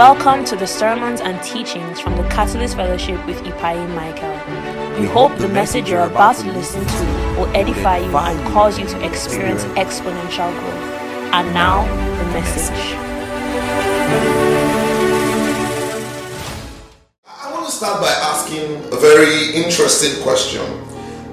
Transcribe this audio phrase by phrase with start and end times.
[0.00, 4.98] Welcome to the sermons and teachings from the Catalyst Fellowship with Ipai Michael.
[4.98, 7.04] We hope the message you're about to listen to
[7.38, 11.34] will edify you and cause you to experience exponential growth.
[11.34, 11.84] And now,
[12.16, 12.94] the message.
[17.26, 20.64] I want to start by asking a very interesting question.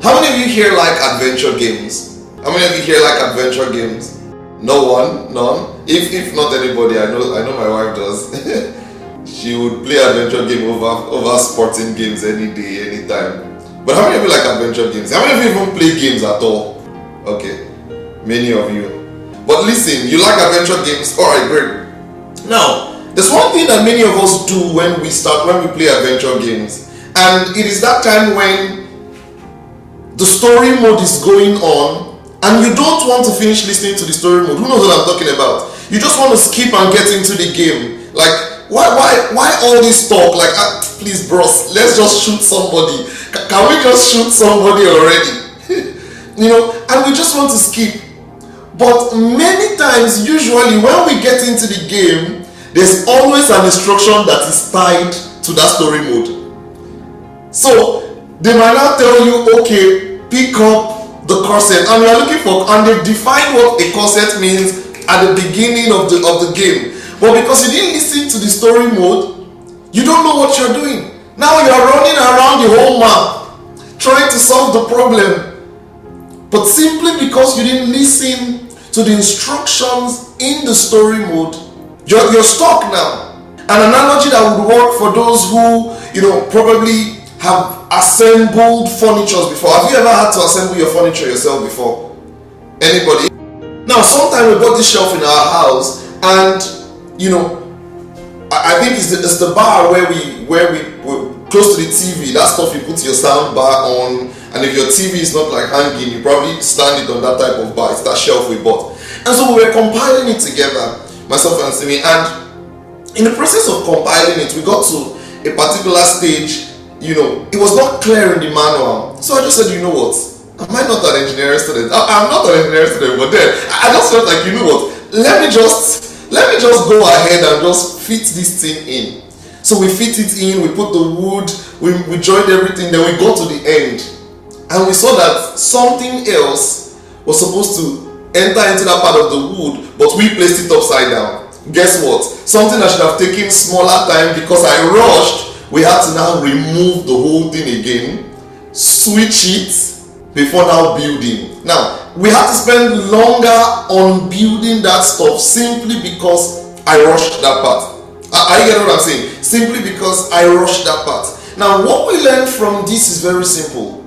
[0.01, 2.27] How many of you here like adventure games?
[2.43, 4.16] How many of you here like adventure games?
[4.61, 5.83] No one, none.
[5.85, 8.33] If if not anybody, I know I know my wife does.
[9.25, 13.45] she would play adventure game over over sporting games any day, anytime.
[13.85, 15.13] But how many of you like adventure games?
[15.13, 16.81] How many of you even play games at all?
[17.25, 17.69] Okay,
[18.25, 18.89] many of you.
[19.45, 21.17] But listen, you like adventure games?
[21.19, 22.49] All right, great.
[22.49, 25.87] Now, there's one thing that many of us do when we start when we play
[25.87, 28.87] adventure games, and it is that time when
[30.17, 32.06] the story mode is going on
[32.43, 35.05] and you don't want to finish listening to the story mode, who knows what I'm
[35.05, 35.73] talking about?
[35.89, 38.13] You just want to skip and get into the game.
[38.13, 40.35] Like, why, why, why all this talk?
[40.35, 43.07] Like, ah, please, bros, let's just shoot somebody.
[43.07, 45.33] C- can we just shoot somebody already?
[46.37, 48.01] you know, and we just want to skip.
[48.77, 54.45] But many times, usually, when we get into the game, there's always an instruction that
[54.47, 55.11] is tied
[55.43, 56.37] to that story mode.
[57.55, 60.96] So they might now tell you, okay, pick up
[61.27, 65.23] the corset and we are looking for and they've defined what a corset means at
[65.27, 66.95] the beginning of the of the game.
[67.19, 69.37] But because you didn't listen to the story mode
[69.93, 71.11] you don't know what you're doing.
[71.37, 76.49] Now you are running around the whole map trying to solve the problem.
[76.49, 81.67] But simply because you didn't listen to the instructions in the story mode
[82.07, 83.35] you're, you're stuck now.
[83.67, 89.71] An analogy that would work for those who you know probably have assembled furnitures before?
[89.71, 92.15] Have you ever had to assemble your furniture yourself before?
[92.81, 93.33] Anybody?
[93.85, 97.63] Now, sometimes we bought this shelf in our house, and you know,
[98.51, 101.81] I, I think it's the, it's the bar where we where we were close to
[101.81, 102.33] the TV.
[102.33, 105.69] That stuff you put your sound bar on, and if your TV is not like
[105.69, 107.91] hanging, you probably stand it on that type of bar.
[107.91, 112.01] It's that shelf we bought, and so we were compiling it together, myself and Simi,
[112.03, 112.47] and
[113.17, 115.17] in the process of compiling it, we got to
[115.47, 116.66] a particular stage
[116.99, 119.17] you know, it was not clear in the manual.
[119.21, 120.15] So I just said, you know what?
[120.57, 121.91] Am I not an engineering student?
[121.93, 125.13] I'm not an engineering student, but then I just felt like, you know what?
[125.13, 129.23] Let me just let me just go ahead and just fit this thing in.
[129.63, 131.47] So we fit it in, we put the wood,
[131.79, 133.99] we, we joined everything, then we got to the end.
[134.69, 139.41] And we saw that something else was supposed to enter into that part of the
[139.55, 141.47] wood, but we placed it upside down.
[141.71, 142.23] Guess what?
[142.23, 147.05] Something that should have taken smaller time because I rushed we had to now remove
[147.05, 148.33] the whole thing again,
[148.73, 151.63] switch it before now building.
[151.65, 153.59] Now, we had to spend longer
[153.91, 157.95] on building that stuff simply because I rushed that part.
[158.31, 159.43] I, I get what I'm saying?
[159.43, 161.27] Simply because I rushed that part.
[161.57, 164.03] Now, what we learn from this is very simple.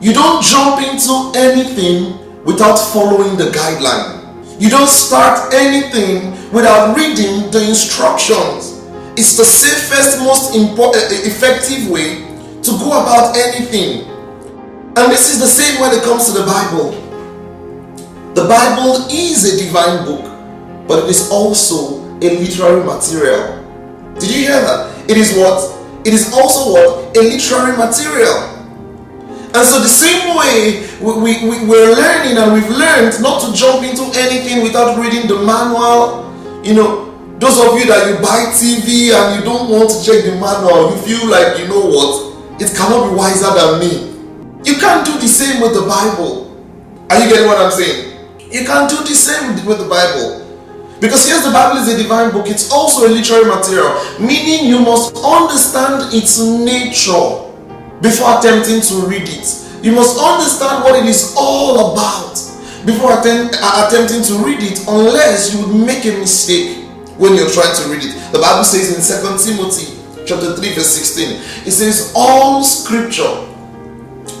[0.00, 4.60] You don't jump into anything without following the guideline.
[4.60, 8.71] You don't start anything without reading the instructions.
[9.16, 12.24] It's the safest, most important, eh, effective way
[12.62, 14.08] to go about anything.
[14.96, 16.92] And this is the same when it comes to the Bible.
[18.34, 20.24] The Bible is a divine book,
[20.88, 23.60] but it is also a literary material.
[24.18, 25.10] Did you hear that?
[25.10, 25.60] It is what?
[26.06, 27.16] It is also what?
[27.16, 28.48] A literary material.
[29.54, 33.52] And so, the same way we, we, we, we're learning and we've learned not to
[33.52, 36.32] jump into anything without reading the manual,
[36.64, 37.11] you know,
[37.42, 40.94] those of you that you buy TV and you don't want to check the manual,
[40.94, 42.62] you feel like you know what?
[42.62, 44.14] It cannot be wiser than me.
[44.62, 46.54] You can't do the same with the Bible.
[47.10, 48.14] Are you getting what I'm saying?
[48.46, 50.38] You can't do the same with the Bible.
[51.02, 53.90] Because yes, the Bible is a divine book, it's also a literary material,
[54.22, 57.42] meaning you must understand its nature
[57.98, 59.50] before attempting to read it.
[59.82, 62.38] You must understand what it is all about
[62.86, 66.81] before attempt, attempting to read it, unless you would make a mistake
[67.22, 68.18] when you're trying to read it.
[68.32, 69.94] The Bible says in 2 Timothy
[70.26, 73.46] chapter 3 verse 16, it says all scripture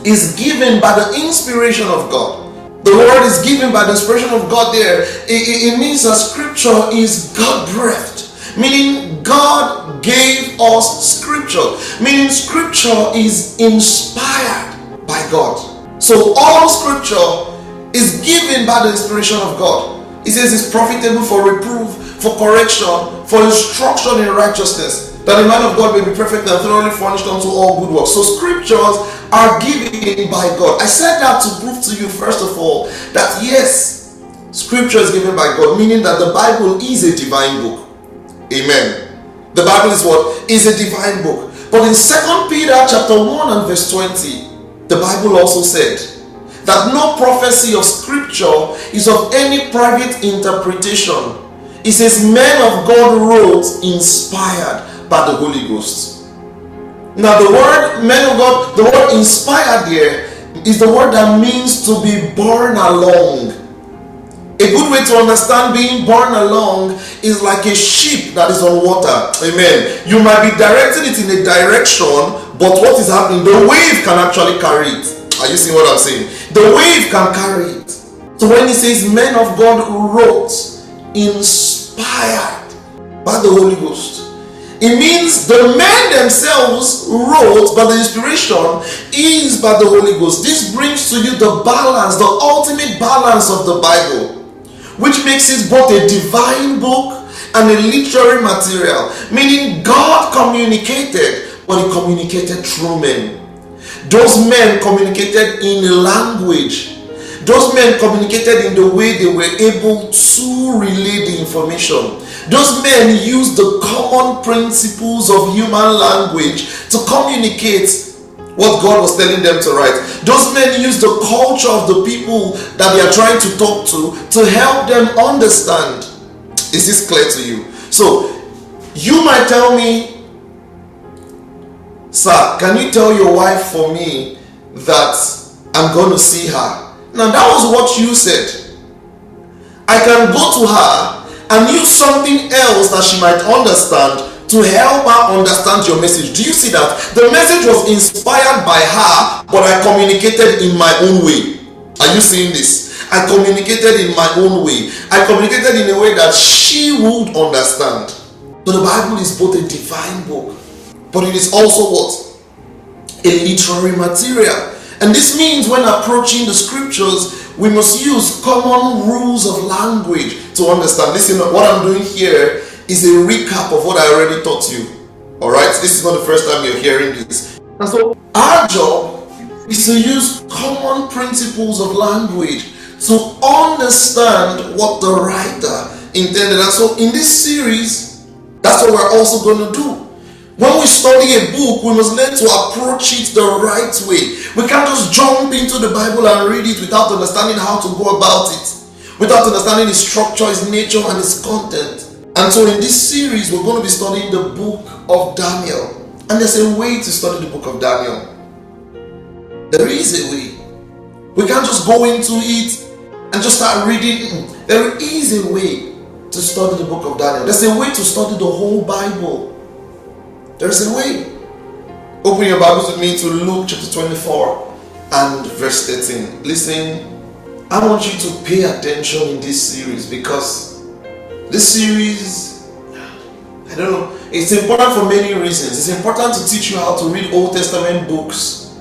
[0.02, 2.42] is given by the inspiration of God.
[2.84, 5.02] The word is given by the inspiration of God there.
[5.30, 12.30] It, it, it means that scripture is God breathed, meaning God gave us scripture, meaning
[12.30, 16.02] scripture is inspired by God.
[16.02, 17.46] So all scripture
[17.94, 20.02] is given by the inspiration of God.
[20.26, 25.66] It says it's profitable for reproof, for correction, for instruction in righteousness, that the man
[25.66, 28.14] of God may be perfect and thoroughly furnished unto all good works.
[28.14, 29.02] So scriptures
[29.34, 30.80] are given by God.
[30.80, 34.22] I said that to prove to you, first of all, that yes,
[34.52, 37.88] scripture is given by God, meaning that the Bible is a divine book.
[38.52, 39.08] Amen.
[39.54, 40.50] The Bible is what?
[40.50, 41.50] Is a divine book.
[41.70, 45.98] But in 2 Peter chapter 1 and verse 20, the Bible also said
[46.66, 51.41] that no prophecy of scripture is of any private interpretation.
[51.84, 56.24] It says men of God wrote inspired by the Holy Ghost.
[57.16, 60.30] Now the word men of God, the word inspired here
[60.64, 63.62] is the word that means to be borne along
[64.62, 66.92] a good way to understand being borne along
[67.22, 69.32] is like a ship that is on water.
[69.42, 69.98] Amen.
[70.06, 72.06] You might be directing it in a direction,
[72.62, 73.42] but what is happening?
[73.42, 75.06] The wave can actually carry it.
[75.40, 76.30] Are you seeing what I'm saying?
[76.54, 77.90] The wave can carry it.
[78.38, 79.82] So when he says men of God
[80.14, 80.50] wrote,
[81.14, 82.68] inspired
[83.24, 84.30] by the Holy Ghost,
[84.80, 88.82] it means the men themselves wrote, but the inspiration
[89.14, 90.42] is by the Holy Ghost.
[90.42, 94.42] This brings to you the balance, the ultimate balance of the Bible
[94.98, 101.82] which makes it both a divine book and a literary material, meaning God communicated, but
[101.82, 103.38] He communicated through men.
[104.08, 106.98] Those men communicated in a language.
[107.44, 112.22] Those men communicated in the way they were able to relay the information.
[112.50, 118.12] Those men used the common principles of human language to communicate
[118.56, 119.94] what God was telling them to write.
[120.24, 124.12] Those men use the culture of the people that they are trying to talk to
[124.30, 126.04] to help them understand.
[126.74, 127.72] Is this clear to you?
[127.90, 128.28] So,
[128.94, 130.22] you might tell me,
[132.10, 134.38] Sir, can you tell your wife for me
[134.74, 135.16] that
[135.74, 136.81] I'm going to see her?
[137.14, 138.72] Now, that was what you said.
[139.88, 141.22] I can go to her
[141.52, 146.36] and use something else that she might understand to help her understand your message.
[146.36, 146.96] Do you see that?
[147.14, 151.60] The message was inspired by her, but I communicated in my own way.
[152.00, 153.04] Are you seeing this?
[153.12, 154.88] I communicated in my own way.
[155.10, 158.08] I communicated in a way that she would understand.
[158.64, 160.56] So the Bible is both a divine book,
[161.12, 162.12] but it is also what?
[163.24, 164.71] A literary material.
[165.02, 170.66] And this means when approaching the scriptures, we must use common rules of language to
[170.66, 171.12] understand.
[171.12, 174.86] Listen, what I'm doing here is a recap of what I already taught you.
[175.40, 177.58] All right, this is not the first time you're hearing this.
[177.80, 179.28] And so, our job
[179.68, 182.70] is to use common principles of language
[183.08, 186.60] to understand what the writer intended.
[186.60, 188.24] And so, in this series,
[188.60, 190.01] that's what we're also going to do.
[190.62, 194.38] When we study a book, we must learn to approach it the right way.
[194.54, 198.14] We can't just jump into the Bible and read it without understanding how to go
[198.14, 198.70] about it,
[199.18, 202.06] without understanding its structure, its nature, and its content.
[202.38, 205.98] And so in this series, we're going to be studying the book of Daniel.
[206.30, 208.22] And there's a way to study the book of Daniel.
[209.74, 210.62] There is a way.
[211.34, 212.70] We can't just go into it
[213.34, 214.46] and just start reading.
[214.68, 215.90] There is a way
[216.30, 217.50] to study the book of Daniel.
[217.50, 219.51] There's a way to study the whole Bible.
[220.58, 221.26] There's a way.
[222.24, 224.78] Open your Bibles with me to Luke chapter 24
[225.12, 226.44] and verse 13.
[226.44, 227.20] Listen,
[227.70, 230.86] I want you to pay attention in this series because
[231.50, 232.70] this series,
[233.70, 235.72] I don't know, it's important for many reasons.
[235.72, 238.78] It's important to teach you how to read Old Testament books.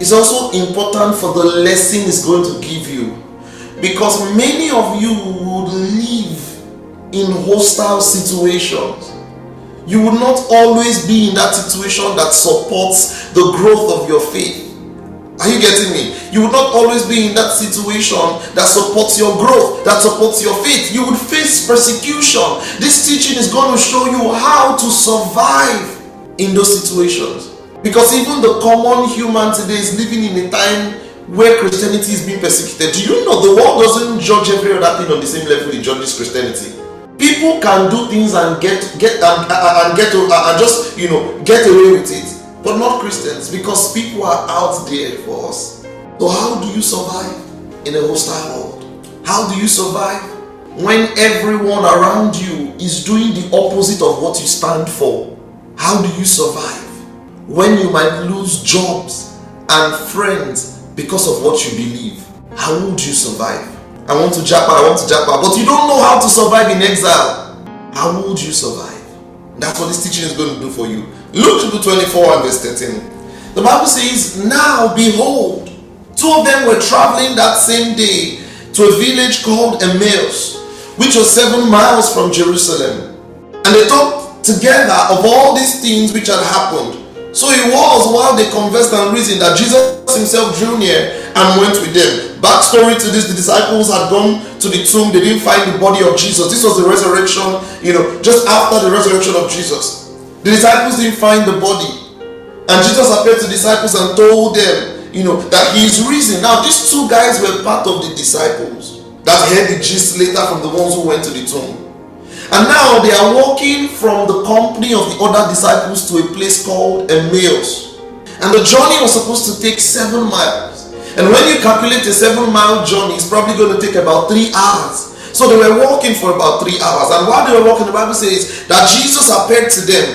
[0.00, 3.22] It's also important for the lesson it's going to give you.
[3.82, 9.17] Because many of you would live in hostile situations.
[9.88, 14.68] You will not always be in that situation that supports the growth of your faith.
[15.40, 16.12] Are you getting me?
[16.30, 18.20] You will not always be in that situation
[18.52, 20.92] that supports your growth, that supports your faith.
[20.92, 22.44] You would face persecution.
[22.84, 25.80] This teaching is going to show you how to survive
[26.36, 27.48] in those situations.
[27.82, 31.00] Because even the common human today is living in a time
[31.32, 32.92] where Christianity is being persecuted.
[32.92, 35.80] Do you know the world doesn't judge every other thing on the same level it
[35.80, 36.77] judges Christianity?
[37.18, 41.42] People can do things and get get and, and get to, and just you know
[41.44, 45.82] get away with it but not Christians because people are out there for us.
[46.18, 47.32] So, how do you survive
[47.86, 49.22] in a hostile world?
[49.24, 50.22] How do you survive
[50.82, 55.36] when everyone around you is doing the opposite of what you stand for?
[55.76, 56.84] How do you survive
[57.48, 59.38] when you might lose jobs
[59.70, 62.24] and friends because of what you believe?
[62.56, 63.77] How would you survive?
[64.08, 66.70] I want to japa, I want to japa, but you don't know how to survive
[66.72, 67.60] in exile.
[67.92, 68.96] How would you survive?
[69.58, 71.04] That's what this teaching is going to do for you.
[71.36, 73.52] Luke chapter 24 and verse 13.
[73.52, 75.68] The Bible says, Now behold,
[76.16, 78.40] two of them were traveling that same day
[78.72, 80.56] to a village called Emmaus,
[80.96, 83.12] which was seven miles from Jerusalem.
[83.52, 86.96] And they talked together of all these things which had happened.
[87.36, 91.78] So it was while they conversed and reasoned that Jesus himself drew near and went
[91.78, 92.42] with them.
[92.42, 96.02] Backstory to this the disciples had gone to the tomb, they didn't find the body
[96.02, 96.50] of Jesus.
[96.50, 97.46] This was the resurrection,
[97.78, 100.10] you know, just after the resurrection of Jesus.
[100.42, 102.08] The disciples didn't find the body.
[102.68, 106.42] And Jesus appeared to the disciples and told them, you know, that he is risen.
[106.42, 110.60] Now, these two guys were part of the disciples that heard the gist later from
[110.60, 111.88] the ones who went to the tomb.
[112.50, 116.64] And now they are walking from the company of the other disciples to a place
[116.64, 117.98] called Emmaus.
[118.40, 120.77] And the journey was supposed to take seven miles.
[121.16, 124.52] And when you calculate a seven mile journey, it's probably going to take about three
[124.54, 125.16] hours.
[125.32, 127.08] So they were walking for about three hours.
[127.14, 130.06] And while they were walking, the Bible says that Jesus appeared to them.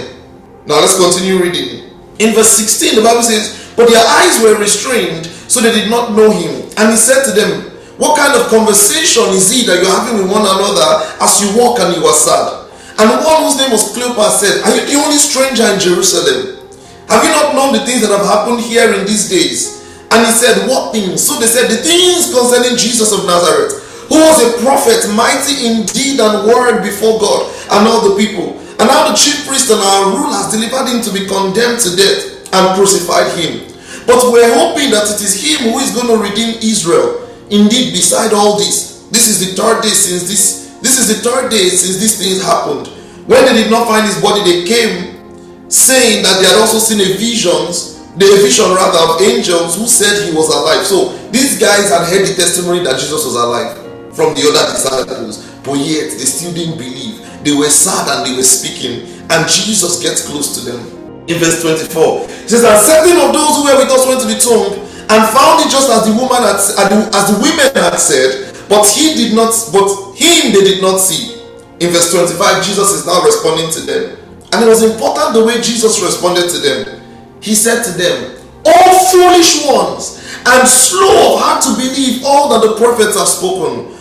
[0.65, 1.89] Now let's continue reading.
[2.19, 6.13] In verse 16, the Bible says, But their eyes were restrained, so they did not
[6.13, 6.69] know him.
[6.77, 10.31] And he said to them, what kind of conversation is it that you're having with
[10.31, 12.65] one another as you walk and you are sad?
[12.97, 16.67] And one whose name was Cleopas said, Are you the only stranger in Jerusalem?
[17.07, 19.72] Have you not known the things that have happened here in these days?
[20.13, 21.25] And he said, What things?
[21.25, 23.81] So they said, The things concerning Jesus of Nazareth,
[24.13, 28.61] who was a prophet, mighty in deed and word before God and all the people.
[28.77, 32.53] And now the chief priest and our rulers delivered him to be condemned to death
[32.53, 33.65] and crucified him.
[34.05, 37.25] But we're hoping that it is him who is going to redeem Israel.
[37.49, 41.49] Indeed, beside all this, this is the third day since this this is the third
[41.49, 42.87] day since these things happened.
[43.25, 46.99] When they did not find his body, they came saying that they had also seen
[46.99, 50.85] a visions, the vision rather of angels who said he was alive.
[50.85, 53.73] So these guys had heard the testimony that Jesus was alive
[54.13, 57.25] from the other disciples, but yet they still didn't believe.
[57.41, 60.79] They were sad and they were speaking, and Jesus gets close to them.
[61.25, 64.29] In verse 24, it says, And certain of those who were with us went to
[64.29, 64.77] the tomb
[65.09, 69.15] and found it just as the woman had, as the women had said, but he
[69.15, 71.41] did not, but him they did not see.
[71.81, 74.17] In verse 25, Jesus is now responding to them.
[74.53, 77.02] And it was important the way Jesus responded to them.
[77.43, 82.63] He said to them, All foolish ones and slow of heart to believe all that
[82.63, 83.91] the prophets have spoken.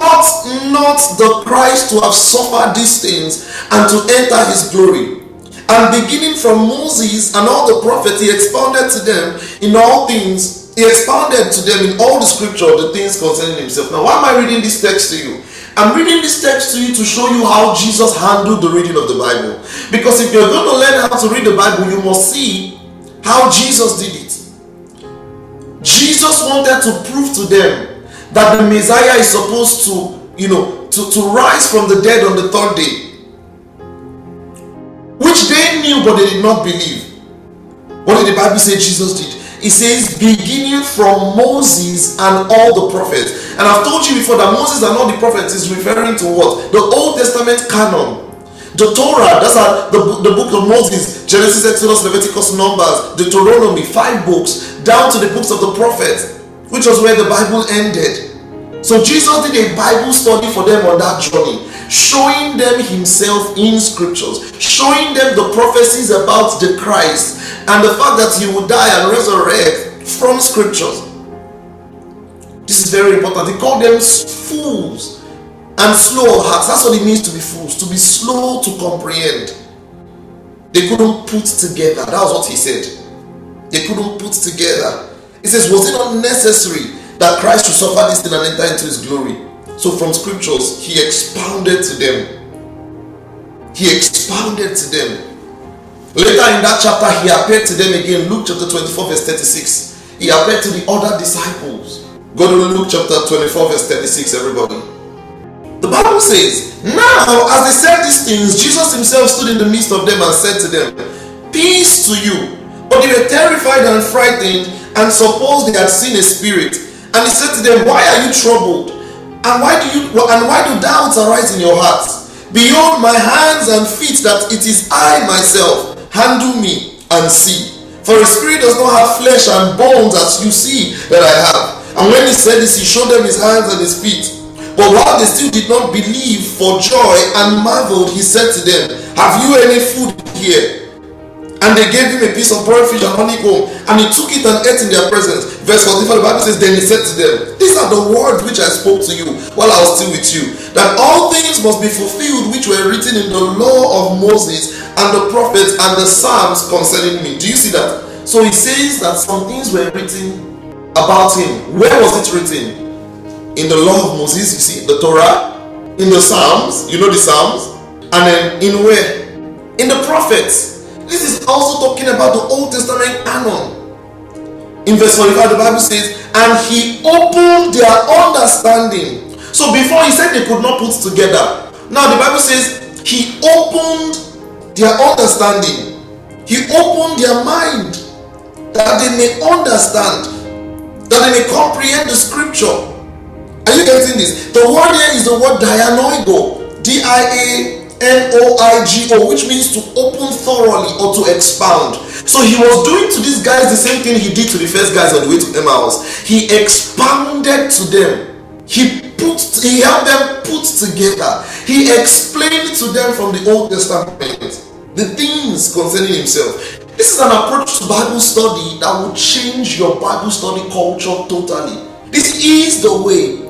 [0.00, 0.24] Ought
[0.72, 5.20] not the Christ to have suffered these things and to enter his glory?
[5.68, 10.72] And beginning from Moses and all the prophets, he expounded to them in all things.
[10.74, 13.92] He expounded to them in all the scripture the things concerning himself.
[13.92, 15.42] Now, why am I reading this text to you?
[15.76, 19.06] I'm reading this text to you to show you how Jesus handled the reading of
[19.06, 19.60] the Bible.
[19.92, 22.77] Because if you're going to learn how to read the Bible, you must see
[23.24, 24.32] how Jesus did it.
[25.82, 31.10] Jesus wanted to prove to them that the Messiah is supposed to, you know, to,
[31.10, 33.08] to rise from the dead on the third day
[35.18, 37.04] which they knew but they did not believe.
[38.06, 39.34] What did the Bible say Jesus did?
[39.62, 43.52] It says, beginning from Moses and all the prophets.
[43.58, 46.70] And I've told you before that Moses and all the prophets is referring to what?
[46.70, 48.27] The Old Testament canon.
[48.78, 54.24] The Torah, that's how the, the book of Moses, Genesis, Exodus, Leviticus, Numbers, Deuteronomy, five
[54.24, 56.38] books, down to the books of the prophets,
[56.70, 58.86] which was where the Bible ended.
[58.86, 63.80] So Jesus did a Bible study for them on that journey showing them himself in
[63.80, 69.00] scriptures, showing them the prophecies about the Christ and the fact that he would die
[69.00, 71.02] and resurrect from scriptures.
[72.66, 73.54] This is very important.
[73.54, 75.17] He called them fools
[75.78, 76.66] and slow of heart.
[76.66, 79.54] That's what it means to be fools, to be slow to comprehend.
[80.72, 82.04] They couldn't put together.
[82.04, 82.84] That was what he said.
[83.70, 85.14] They couldn't put together.
[85.42, 88.84] He says, Was it not necessary that Christ should suffer this thing and enter into
[88.86, 89.48] his glory?
[89.78, 92.18] So from scriptures, he expounded to them.
[93.74, 95.10] He expounded to them.
[96.14, 98.28] Later in that chapter, he appeared to them again.
[98.28, 100.18] Luke chapter 24, verse 36.
[100.18, 102.02] He appeared to the other disciples.
[102.34, 104.87] Go to Luke chapter 24, verse 36, everybody.
[105.80, 109.92] The Bible says, Now, as they said these things, Jesus himself stood in the midst
[109.92, 110.88] of them and said to them,
[111.52, 112.58] Peace to you.
[112.90, 114.66] But they were terrified and frightened
[114.98, 116.74] and supposed they had seen a spirit.
[117.14, 118.90] And he said to them, Why are you troubled?
[119.46, 122.26] And why do you and why do doubts arise in your hearts?
[122.50, 125.94] Behold my hands and feet that it is I myself.
[126.10, 127.78] Handle me and see.
[128.02, 131.98] For a spirit does not have flesh and bones as you see that I have.
[131.98, 134.37] And when he said this, he showed them his hands and his feet.
[134.78, 138.94] But while they still did not believe for joy and marveled, he said to them,
[139.18, 140.86] Have you any food here?
[141.66, 144.46] And they gave him a piece of broiled fish and honeycomb, and he took it
[144.46, 145.50] and ate in their presence.
[145.66, 148.62] Verse 44, the Bible says, Then he said to them, These are the words which
[148.62, 151.90] I spoke to you while I was still with you, that all things must be
[151.90, 153.82] fulfilled which were written in the law
[154.14, 157.34] of Moses and the prophets and the Psalms concerning me.
[157.34, 158.06] Do you see that?
[158.22, 160.38] So he says that some things were written
[160.94, 161.74] about him.
[161.74, 162.87] Where was it written?
[163.58, 165.58] In the law of Moses, you see, the Torah,
[165.98, 167.74] in the Psalms, you know the Psalms,
[168.14, 169.26] and then in where?
[169.82, 170.86] In the prophets.
[171.10, 173.74] This is also talking about the Old Testament canon.
[174.86, 179.34] In verse 45, the Bible says, And he opened their understanding.
[179.52, 181.66] So before he said they could not put together.
[181.90, 184.22] Now the Bible says he opened
[184.78, 185.98] their understanding.
[186.46, 187.98] He opened their mind
[188.70, 190.30] that they may understand,
[191.10, 192.97] that they may comprehend the scripture.
[193.68, 194.48] Are you getting this?
[194.56, 197.48] The word here is the word dianoigo, D I A
[198.00, 202.00] N O I G O, which means to open thoroughly or to expound.
[202.24, 204.94] So he was doing to these guys the same thing he did to the first
[204.94, 206.00] guys on the way to Emmaus.
[206.24, 208.64] He expounded to them.
[208.64, 211.44] He put he helped them put together.
[211.68, 214.16] He explained to them from the Old Testament
[214.96, 216.56] the things concerning himself.
[216.96, 221.84] This is an approach to Bible study that will change your Bible study culture totally.
[222.10, 223.47] This is the way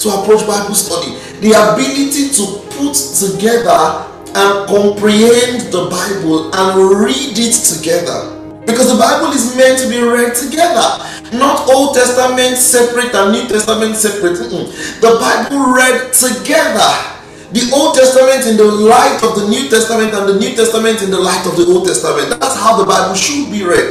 [0.00, 1.14] to approach Bible study.
[1.44, 8.36] The ability to put together and comprehend the Bible and read it together.
[8.64, 11.02] Because the Bible is meant to be read together,
[11.36, 14.38] not Old Testament separate and New Testament separate.
[14.38, 16.92] The Bible read together.
[17.50, 21.10] The Old Testament in the light of the New Testament and the New Testament in
[21.10, 22.30] the light of the Old Testament.
[22.38, 23.90] That's how the Bible should be read.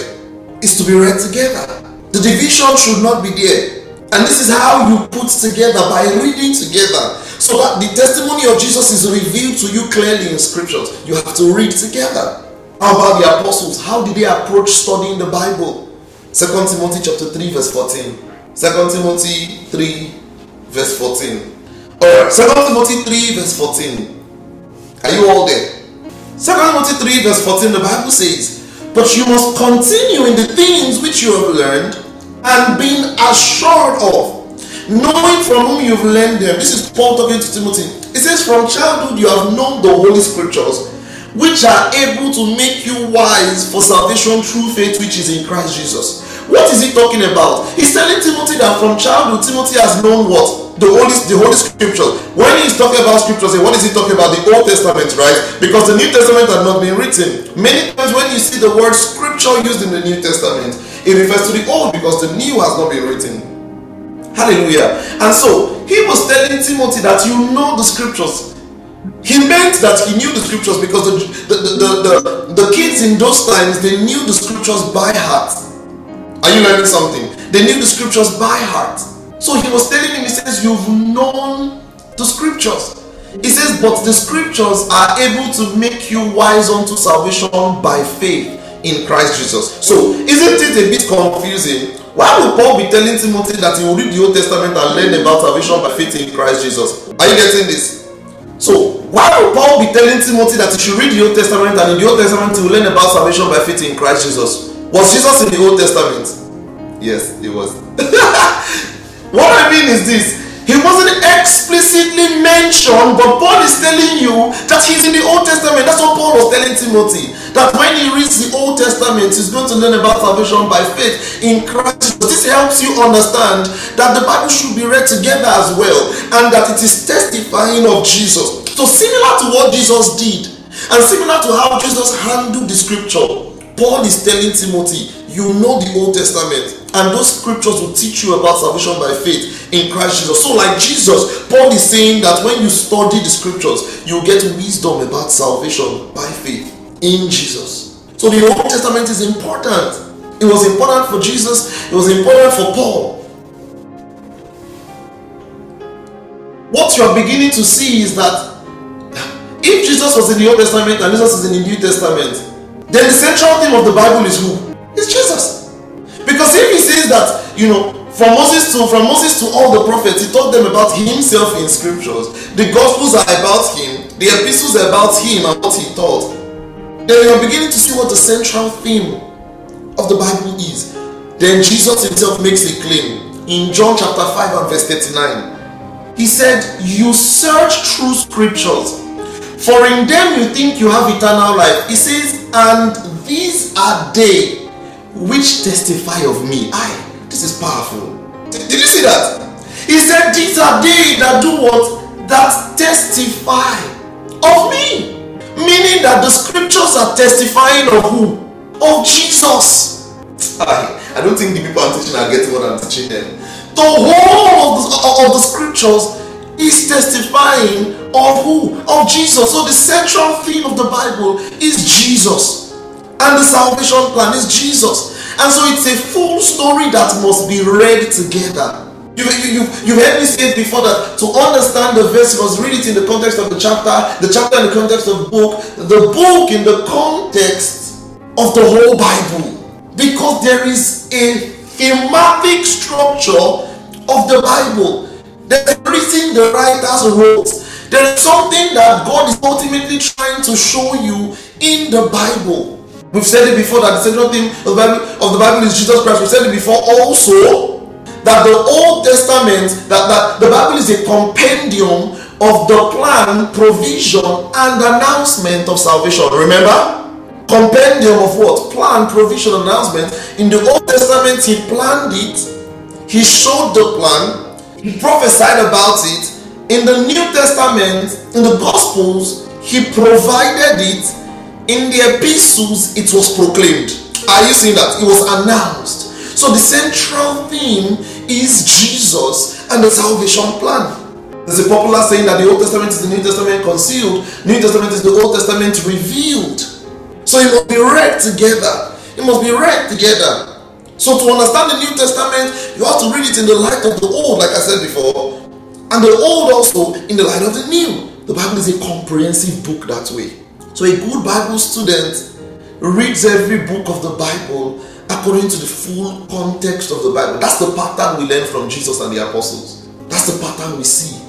[0.63, 1.67] Is to be read together.
[2.11, 3.78] The division should not be there.
[4.11, 7.21] And this is how you put together by reading together.
[7.37, 10.89] So that the testimony of Jesus is revealed to you clearly in scriptures.
[11.07, 12.45] You have to read together.
[12.81, 13.83] How about the apostles?
[13.85, 15.87] How did they approach studying the Bible?
[16.33, 18.17] 2 Timothy chapter 3, verse 14.
[18.55, 20.13] 2 Timothy 3,
[20.69, 21.55] verse 14.
[22.01, 25.03] Alright, 2 Timothy 3, verse 14.
[25.03, 25.79] Are you all there?
[26.39, 31.01] 2 Timothy 3, verse 14, the Bible says, But you must continue in the things
[31.01, 32.08] which you have learned
[32.43, 34.47] and being assured of,
[34.89, 36.55] knowing from whom you've learned them.
[36.55, 37.99] This is Paul talking to Timothy.
[38.15, 40.89] It says, From childhood you have known the Holy Scriptures,
[41.37, 45.77] which are able to make you wise for salvation through faith which is in Christ
[45.77, 46.25] Jesus.
[46.49, 47.69] What is he talking about?
[47.77, 50.81] He's telling Timothy that from childhood, Timothy has known what?
[50.81, 52.17] The Holy, the Holy Scriptures.
[52.33, 54.33] When he's talking about Scriptures, what is he talking about?
[54.33, 55.37] The Old Testament, right?
[55.61, 57.53] Because the New Testament had not been written.
[57.53, 60.73] Many times when you see the word Scripture used in the New Testament,
[61.09, 63.41] it refers to the Old because the New has not been written.
[64.35, 65.01] Hallelujah.
[65.17, 68.53] And so he was telling Timothy that you know the Scriptures.
[69.23, 73.17] He meant that he knew the scriptures because the, the, the, the, the, kids in
[73.17, 75.55] those times they knew the scriptures by heart.
[76.43, 77.27] Are you learning something?
[77.51, 78.99] They knew the scriptures by heart.
[79.41, 81.83] So he was telling him, he says, You've known
[82.17, 82.95] the scriptures.
[83.41, 88.58] He says, But the scriptures are able to make you wise unto salvation by faith
[88.83, 89.79] in Christ Jesus.
[89.85, 91.99] So isn't it a bit confusing?
[92.15, 95.13] Why would Paul be telling Timothy that he will read the Old Testament and learn
[95.21, 97.07] about salvation by faith in Christ Jesus?
[97.15, 98.11] Are you getting this?
[98.59, 101.95] So why would Paul be telling Timothy that he should read the Old Testament and
[101.95, 104.75] in the Old Testament he will learn about salvation by faith in Christ Jesus?
[104.91, 106.27] Was Jesus in the Old Testament?
[106.99, 107.71] Yes, he was.
[109.31, 110.38] what I mean is this.
[110.69, 115.81] He wasn't explicitly mentioned, but Paul is telling you that he's in the Old Testament.
[115.89, 117.33] That's what Paul was telling Timothy.
[117.57, 121.41] That when he reads the Old Testament, he's going to learn about salvation by faith
[121.41, 122.21] in Christ.
[122.21, 123.65] This helps you understand
[123.97, 128.05] that the Bible should be read together as well, and that it is testifying of
[128.05, 128.69] Jesus.
[128.77, 130.53] So, similar to what Jesus did,
[130.93, 133.25] and similar to how Jesus handled the scripture,
[133.73, 138.39] Paul is telling Timothy, you know the Old Testament, and those scriptures will teach you
[138.39, 140.43] about salvation by faith in Christ Jesus.
[140.43, 145.07] So, like Jesus, Paul is saying that when you study the scriptures, you get wisdom
[145.07, 148.01] about salvation by faith in Jesus.
[148.17, 150.41] So, the Old Testament is important.
[150.41, 153.19] It was important for Jesus, it was important for Paul.
[156.71, 158.63] What you are beginning to see is that
[159.61, 162.33] if Jesus was in the Old Testament and Jesus is in the New Testament,
[162.91, 164.73] then the central theme of the Bible is who?
[164.93, 165.58] It's Jesus.
[166.29, 169.83] Because if he says that, you know, from Moses to from Moses to all the
[169.89, 172.53] prophets, he taught them about himself in scriptures.
[172.53, 176.35] The gospels are about him, the epistles are about him and what he taught.
[177.07, 179.15] Then you are beginning to see what the central theme
[179.97, 180.93] of the Bible is.
[181.39, 186.15] Then Jesus himself makes a claim in John chapter 5 and verse 39.
[186.17, 188.99] He said, You search through scriptures,
[189.65, 191.87] for in them you think you have eternal life.
[191.87, 194.68] He says, And these are they
[195.19, 196.71] which testify of me.
[196.71, 196.87] I,
[197.27, 198.15] this is powerful.
[198.51, 199.39] Did you see that?
[199.85, 202.27] He said, These are they that do what?
[202.27, 203.75] That testify
[204.39, 205.27] of me.
[205.59, 208.47] Meaning that the scriptures are testifying of who?
[208.79, 210.15] Of Jesus.
[210.61, 213.37] I, I don't think the people I'm teaching are getting what I'm teaching them.
[213.75, 216.15] The whole of the, of the scriptures
[216.59, 218.79] is testifying of who?
[218.87, 219.51] Of Jesus.
[219.51, 222.68] So the central theme of the Bible is Jesus.
[223.19, 225.19] And the salvation plan is Jesus.
[225.39, 228.85] And so it's a full story that must be read together.
[229.15, 232.41] You, you, you, you heard me say it before that to understand the verse, you
[232.41, 233.91] must read it in the context of the chapter,
[234.25, 238.07] the chapter in the context of the book, the book in the context
[238.39, 239.59] of the whole Bible.
[239.95, 243.67] Because there is a thematic structure
[244.07, 245.11] of the Bible.
[245.47, 247.51] There's reason the writers wrote.
[247.91, 252.78] There is something that God is ultimately trying to show you in the Bible.
[253.11, 255.73] We've said it before that the central theme of the Bible, of the Bible is
[255.73, 256.21] Jesus Christ.
[256.21, 257.89] We've said it before also
[258.21, 264.21] that the Old Testament, that, that the Bible is a compendium of the plan, provision,
[264.53, 266.29] and announcement of salvation.
[266.29, 267.09] Remember?
[267.49, 268.71] Compendium of what?
[268.71, 270.13] Plan, provision, announcement.
[270.37, 272.37] In the Old Testament, he planned it,
[273.09, 276.37] he showed the plan, he prophesied about it.
[276.69, 281.18] In the New Testament, in the Gospels, he provided it
[281.69, 283.93] in the epistles it was proclaimed.
[284.25, 284.97] Are you seeing that?
[284.97, 286.09] It was announced.
[286.33, 290.97] So the central theme is jesus and the salvation plan.
[291.45, 294.93] There's a popular saying that the old testament is the new testament concealed new testament
[294.93, 296.57] is the old testament revealed.
[297.29, 298.97] So it must be read together.
[299.13, 300.57] It must be read together.
[300.97, 302.49] So to understand the new testament
[302.81, 305.37] you have to read it in the light of the old like i said before
[305.93, 308.09] and the old also in the light of the new.
[308.25, 310.38] The bible is a comprehensive book that way
[310.79, 312.15] so a good Bible student
[312.79, 314.79] reads every book of the Bible
[315.11, 317.37] according to the full context of the Bible.
[317.37, 319.89] That's the pattern we learn from Jesus and the apostles.
[320.07, 321.19] That's the pattern we see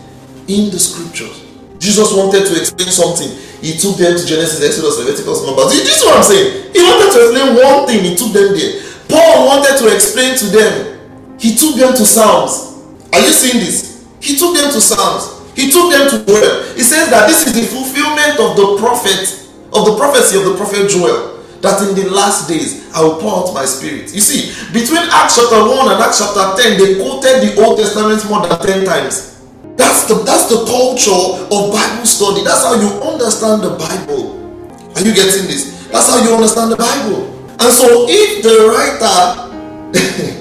[0.46, 1.42] in the scriptures.
[1.82, 3.26] Jesus wanted to explain something.
[3.58, 5.74] He took them to Genesis, Exodus, Leviticus, Numbers.
[5.74, 6.70] This is what I'm saying.
[6.70, 8.06] He wanted to explain one thing.
[8.06, 8.86] He took them there.
[9.10, 11.34] Paul wanted to explain to them.
[11.42, 12.78] He took them to Psalms.
[13.10, 14.06] Are you seeing this?
[14.22, 15.39] He took them to Psalms.
[15.60, 16.72] He took them to Joel.
[16.72, 19.28] He says that this is the fulfillment of the prophet
[19.76, 23.44] of the prophecy of the prophet Joel that in the last days I will pour
[23.44, 24.08] out my spirit.
[24.08, 28.24] You see, between Acts chapter 1 and Acts chapter 10, they quoted the Old Testament
[28.24, 29.44] more than 10 times.
[29.76, 32.40] That's the that's the culture of Bible study.
[32.40, 34.40] That's how you understand the Bible.
[34.96, 35.88] Are you getting this?
[35.92, 37.28] That's how you understand the Bible.
[37.60, 39.20] And so if the writer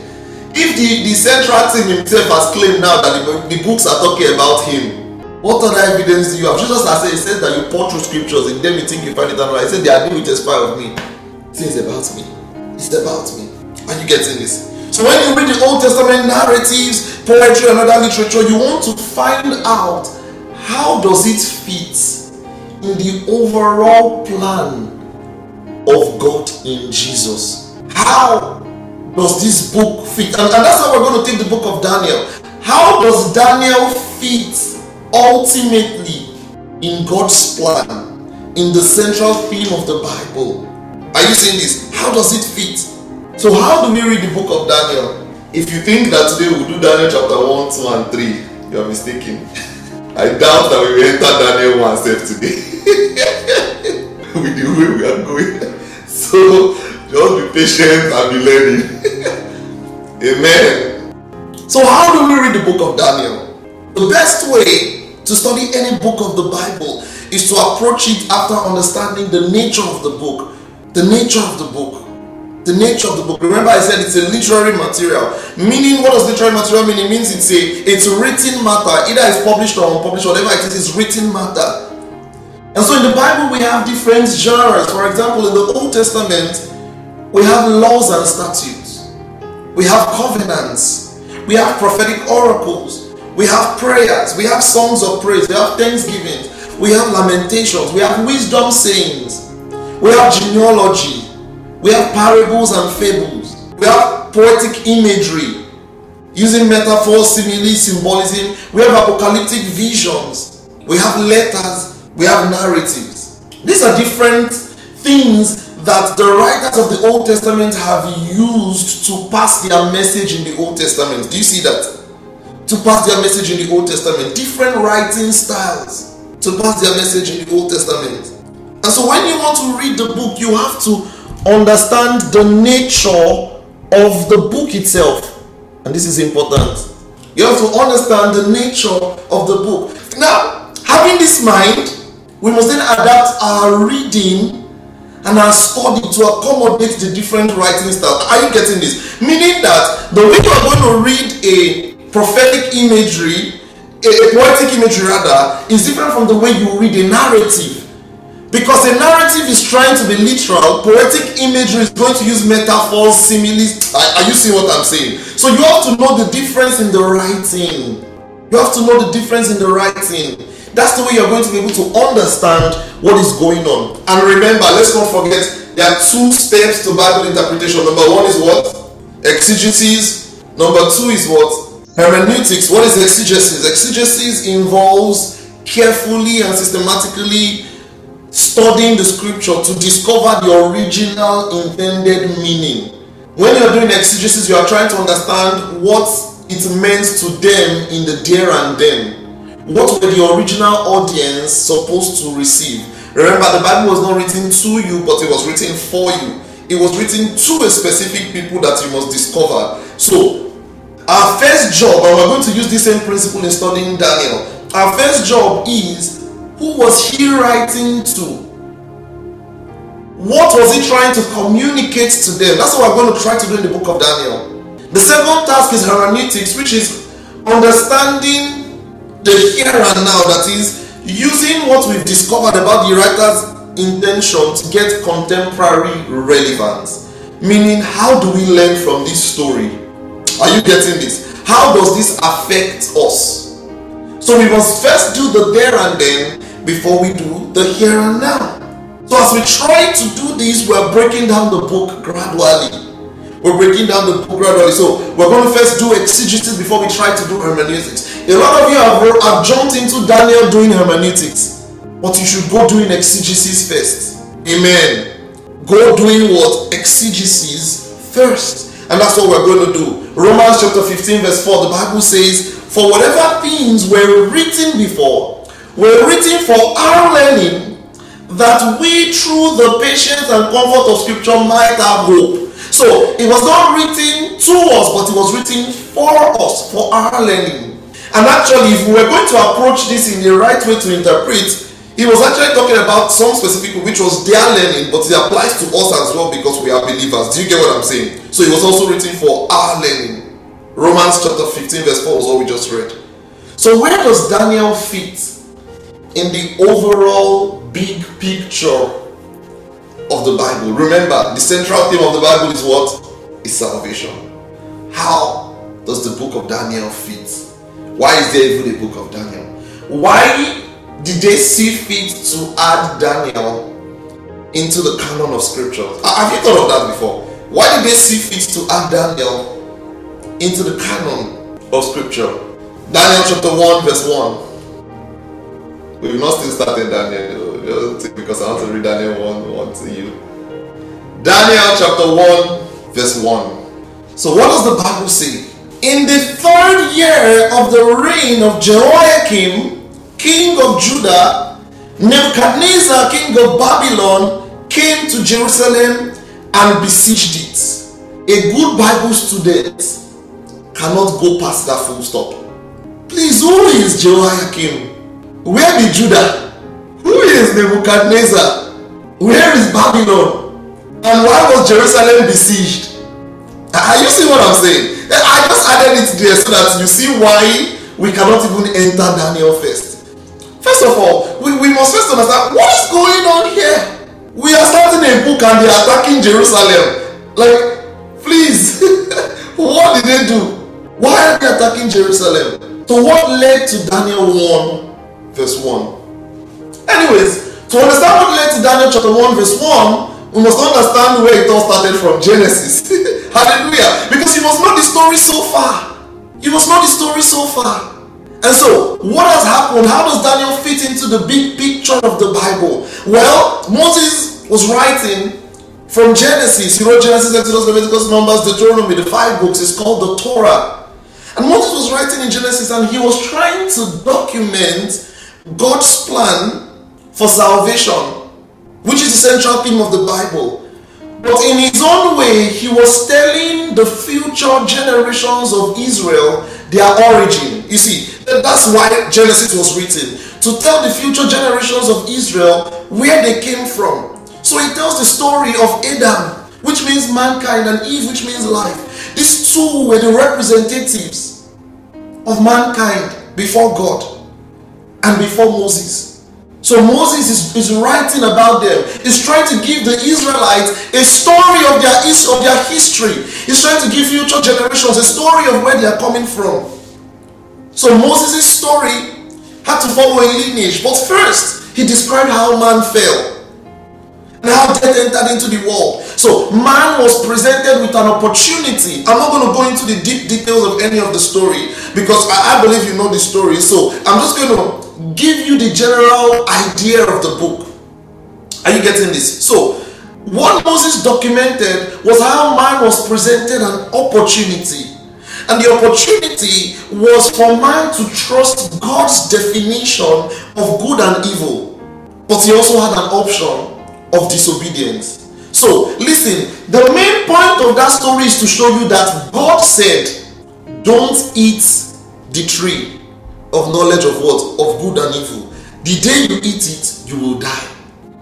[0.55, 4.31] if the, the central team himself has claimed now that the, the books are talking
[4.33, 4.98] about him,
[5.41, 6.59] what other evidence do you have?
[6.59, 9.15] Jesus has said, he says that you pour through scriptures and then you think you
[9.15, 9.63] find it right.
[9.63, 10.91] He said, They are doing testify of me.
[11.55, 12.27] It's about me.
[12.75, 13.47] It's about me.
[13.87, 14.67] Are you getting this?
[14.91, 18.97] So when you read the Old Testament narratives, poetry, and other literature, you want to
[18.97, 20.07] find out
[20.55, 21.95] how does it fit
[22.83, 24.91] in the overall plan
[25.87, 27.79] of God in Jesus.
[27.91, 28.59] How
[29.15, 30.35] does this book fit?
[30.37, 32.27] And, and that's how we're going to take the book of Daniel.
[32.61, 34.68] How does Daniel fit
[35.13, 36.35] ultimately
[36.81, 37.89] in God's plan,
[38.55, 40.65] in the central theme of the Bible.
[41.15, 41.93] Are you seeing this?
[41.93, 42.77] How does it fit?
[43.39, 45.27] So, how do we read the book of Daniel?
[45.51, 48.87] If you think that today we'll do Daniel chapter 1, 2, and 3, you are
[48.87, 49.47] mistaken.
[50.15, 52.59] I doubt that we will enter Daniel 1 self today.
[54.35, 55.59] With the way we are going.
[56.05, 56.75] So,
[57.09, 58.81] just be patient and be learning.
[60.21, 61.69] Amen.
[61.69, 63.49] So, how do we read the book of Daniel?
[63.95, 64.98] The best way
[65.29, 69.85] to study any book of the Bible is to approach it after understanding the nature
[69.85, 70.57] of the book.
[70.97, 72.01] The nature of the book.
[72.65, 73.41] The nature of the book.
[73.41, 75.29] Remember, I said it's a literary material.
[75.53, 76.97] Meaning, what does literary material mean?
[77.05, 79.05] It means it's a it's written matter.
[79.05, 81.93] Either it's published or unpublished, whatever it is, it's written matter.
[82.73, 84.89] And so in the Bible, we have different genres.
[84.89, 86.73] For example, in the Old Testament,
[87.31, 89.13] we have laws and statutes,
[89.77, 93.08] we have covenants, we have prophetic oracles,
[93.39, 98.01] we have prayers, we have songs of praise, we have thanksgiving, we have lamentations, we
[98.01, 99.47] have wisdom sayings,
[100.01, 101.23] we have genealogy,
[101.79, 105.65] we have parables and fables, we have poetic imagery
[106.35, 113.39] using metaphors, simile, symbolism, we have apocalyptic visions, we have letters, we have narratives.
[113.63, 118.03] These are different things that the writers of the Old Testament have
[118.35, 121.31] used to pass their message in the Old Testament.
[121.31, 121.98] Do you see that?
[122.69, 127.31] To pass their message in the Old Testament, different writing styles to pass their message
[127.31, 128.29] in the Old Testament.
[128.85, 131.03] And so when you want to read the book, you have to
[131.49, 133.57] understand the nature
[133.91, 135.43] of the book itself.
[135.85, 136.77] And this is important.
[137.35, 139.01] You have to understand the nature
[139.33, 139.97] of the book.
[140.17, 141.95] Now, having this mind,
[142.41, 144.69] we must then adapt our reading
[145.25, 148.23] and our study to accommodate the different writing styles.
[148.29, 149.19] Are you getting this?
[149.21, 153.59] Meaning that the way you are going to read a prophetic imagery,
[154.05, 157.85] a, poetic imagery rather, is different from the way you read a narrative.
[158.51, 163.13] Because a narrative is trying to be literal, poetic imagery is going to use metaphors,
[163.13, 163.93] similes.
[163.93, 165.19] Are, are you seeing what I'm saying?
[165.37, 168.01] So you have to know the difference in the writing.
[168.49, 170.41] You have to know the difference in the writing.
[170.73, 172.73] That's the way you're going to be able to understand
[173.05, 174.01] what is going on.
[174.09, 175.45] And remember, let's not forget
[175.77, 177.85] there are two steps to Bible interpretation.
[177.85, 178.65] Number one is what?
[179.21, 180.41] Exegesis.
[180.57, 181.68] Number two is what?
[181.95, 182.69] Hermeneutics.
[182.69, 183.67] What is exegesis?
[183.69, 187.65] Exegesis involves carefully and systematically
[188.31, 192.95] studying the scripture to discover the original intended meaning.
[193.35, 196.07] When you're doing exegesis, you are trying to understand what
[196.49, 199.19] it meant to them in the there and then.
[199.73, 202.85] What were the original audience supposed to receive?
[203.15, 206.41] Remember, the Bible was not written to you, but it was written for you.
[206.69, 209.81] It was written to a specific people that you must discover.
[209.97, 210.48] So,
[211.09, 214.45] our first job, and we're going to use the same principle in studying Daniel.
[214.77, 216.29] Our first job is
[216.61, 218.45] who was he writing to?
[220.21, 222.61] What was he trying to communicate to them?
[222.61, 224.77] That's what we're going to try to do in the book of Daniel.
[224.93, 227.09] The second task is hermeneutics, which is
[227.47, 228.77] understanding
[229.23, 234.63] the here and now, that is, using what we've discovered about the writer's intention to
[234.69, 237.09] get contemporary relevance.
[237.41, 239.88] Meaning, how do we learn from this story?
[240.41, 241.43] Are you getting this?
[241.45, 243.49] How does this affect us?
[244.19, 248.19] So, we must first do the there and then before we do the here and
[248.19, 248.59] now.
[249.07, 252.89] So, as we try to do this, we're breaking down the book gradually.
[253.41, 254.71] We're breaking down the book gradually.
[254.71, 258.27] So we're going to first do exegesis before we try to do hermeneutics.
[258.27, 261.71] A lot of you have, have jumped into Daniel doing hermeneutics,
[262.01, 264.19] but you should go doing exegesis first.
[264.47, 265.65] Amen.
[265.65, 266.73] Go doing what?
[266.73, 268.68] Exegesis first.
[268.89, 269.85] And that's what we're going to do.
[270.19, 275.45] Romans chapter 15, verse 4, the Bible says, For whatever things were written before
[275.77, 277.77] were written for our learning,
[278.35, 282.49] that we through the patience and comfort of Scripture might have hope.
[282.69, 282.85] So
[283.17, 287.77] it was not written to us, but it was written for us, for our learning.
[288.13, 291.69] And actually, if we were going to approach this in the right way to interpret,
[291.97, 295.65] he was actually talking about some specific which was their learning, but it applies to
[295.75, 297.35] us as well because we are believers.
[297.35, 298.28] Do you get what I'm saying?
[298.39, 300.39] So it was also written for our learning.
[300.73, 302.89] Romans chapter 15, verse 4 was what we just read.
[303.57, 305.19] So where does Daniel fit
[306.15, 308.69] in the overall big picture
[310.09, 310.71] of the Bible.
[310.71, 313.45] Remember, the central theme of the Bible is what?
[313.45, 314.31] Is salvation.
[314.93, 317.27] How does the book of Daniel fit?
[317.97, 319.47] Why is there even a book of Daniel?
[319.89, 320.63] Why
[321.03, 323.69] did they see fit to add Daniel
[324.53, 325.87] into the canon of scripture?
[326.05, 327.28] Have you thought of that before?
[327.49, 329.57] Why did they see fit to add Daniel
[330.39, 332.29] into the canon of scripture?
[332.91, 336.01] Daniel chapter 1, verse 1.
[336.01, 340.11] We've not still started Daniel because I want to read Daniel 1 1 to you.
[341.23, 344.15] Daniel chapter 1, verse 1.
[344.15, 345.49] So, what does the Bible say?
[345.81, 351.57] In the third year of the reign of Jehoiakim, king of Judah,
[351.97, 356.08] Nebuchadnezzar, king of Babylon, came to Jerusalem
[356.53, 357.57] and besieged it.
[358.29, 359.81] A good Bible student
[360.75, 362.33] cannot go past that full stop.
[363.09, 365.43] Please, who is Jehoiakim?
[365.43, 366.51] Where be Judah?
[367.03, 368.69] Who is Nebuchadnezzar?
[369.19, 370.49] Where is Babylon?
[371.03, 372.99] And why was Jerusalem besieged?
[373.73, 375.11] Are you seeing what I'm saying?
[375.11, 379.09] Eh, I just added it there so that you see why we cannot even enter
[379.17, 380.07] Daniel first.
[380.61, 383.98] First of all, we, we must first understand what is going on here.
[385.39, 387.31] They are attacking Jerusalem.
[387.35, 388.83] Like, please,
[389.55, 390.59] what did they do?
[390.99, 392.83] Why are they attacking Jerusalem?
[392.87, 396.91] So, what led to Daniel 1, verse 1?
[396.91, 401.45] Anyways, to understand what led to Daniel chapter 1, verse 1, we must understand where
[401.45, 402.83] it all started from Genesis.
[403.31, 404.11] Hallelujah.
[404.11, 405.95] Because you must know the story so far.
[406.41, 407.95] You must know the story so far.
[408.43, 409.87] And so, what has happened?
[409.87, 412.87] How does Daniel fit into the big picture of the Bible?
[413.07, 415.39] Well, Moses was writing
[415.87, 416.77] from Genesis.
[416.77, 419.61] He wrote Genesis, Exodus, Leviticus, Numbers, Deuteronomy, the five books.
[419.61, 420.89] It's called the Torah.
[421.37, 424.91] And Moses was writing in Genesis and he was trying to document
[425.55, 426.67] God's plan
[427.13, 427.93] for salvation,
[428.83, 430.65] which is the central theme of the Bible.
[431.21, 437.63] But in his own way, he was telling the future generations of Israel their origin.
[437.69, 443.21] You see, that's why Genesis was written to tell the future generations of Israel where
[443.21, 444.18] they came from.
[444.43, 449.15] So he tells the story of Adam, which means mankind, and Eve, which means life.
[449.15, 451.49] These two were the representatives
[452.25, 454.27] of mankind before God
[455.03, 456.09] and before Moses.
[456.61, 458.83] So Moses is, is writing about them.
[459.01, 463.23] He's trying to give the Israelites a story of their, of their history.
[463.47, 466.67] He's trying to give future generations a story of where they are coming from.
[467.71, 469.15] So Moses' story
[469.63, 470.83] had to follow a lineage.
[470.83, 473.38] But first, he described how man fell
[474.41, 476.03] and how death entered into the world.
[476.15, 479.03] So man was presented with an opportunity.
[479.07, 482.27] I'm not going to go into the deep details of any of the story because
[482.31, 483.57] I, I believe you know the story.
[483.57, 487.67] So I'm just going to give you the general idea of the book.
[488.65, 489.45] Are you getting this?
[489.45, 489.79] So,
[490.25, 494.95] what Moses documented was how man was presented an opportunity.
[495.47, 501.79] And the opportunity was for man to trust God's definition of good and evil.
[502.27, 503.68] But he also had an option
[504.13, 505.27] of disobedience.
[505.51, 510.05] So, listen, the main point of that story is to show you that God said,
[510.83, 511.63] Don't eat
[512.31, 513.01] the tree
[513.51, 514.59] of knowledge of what?
[514.59, 515.49] Of good and evil.
[515.83, 517.67] The day you eat it, you will die.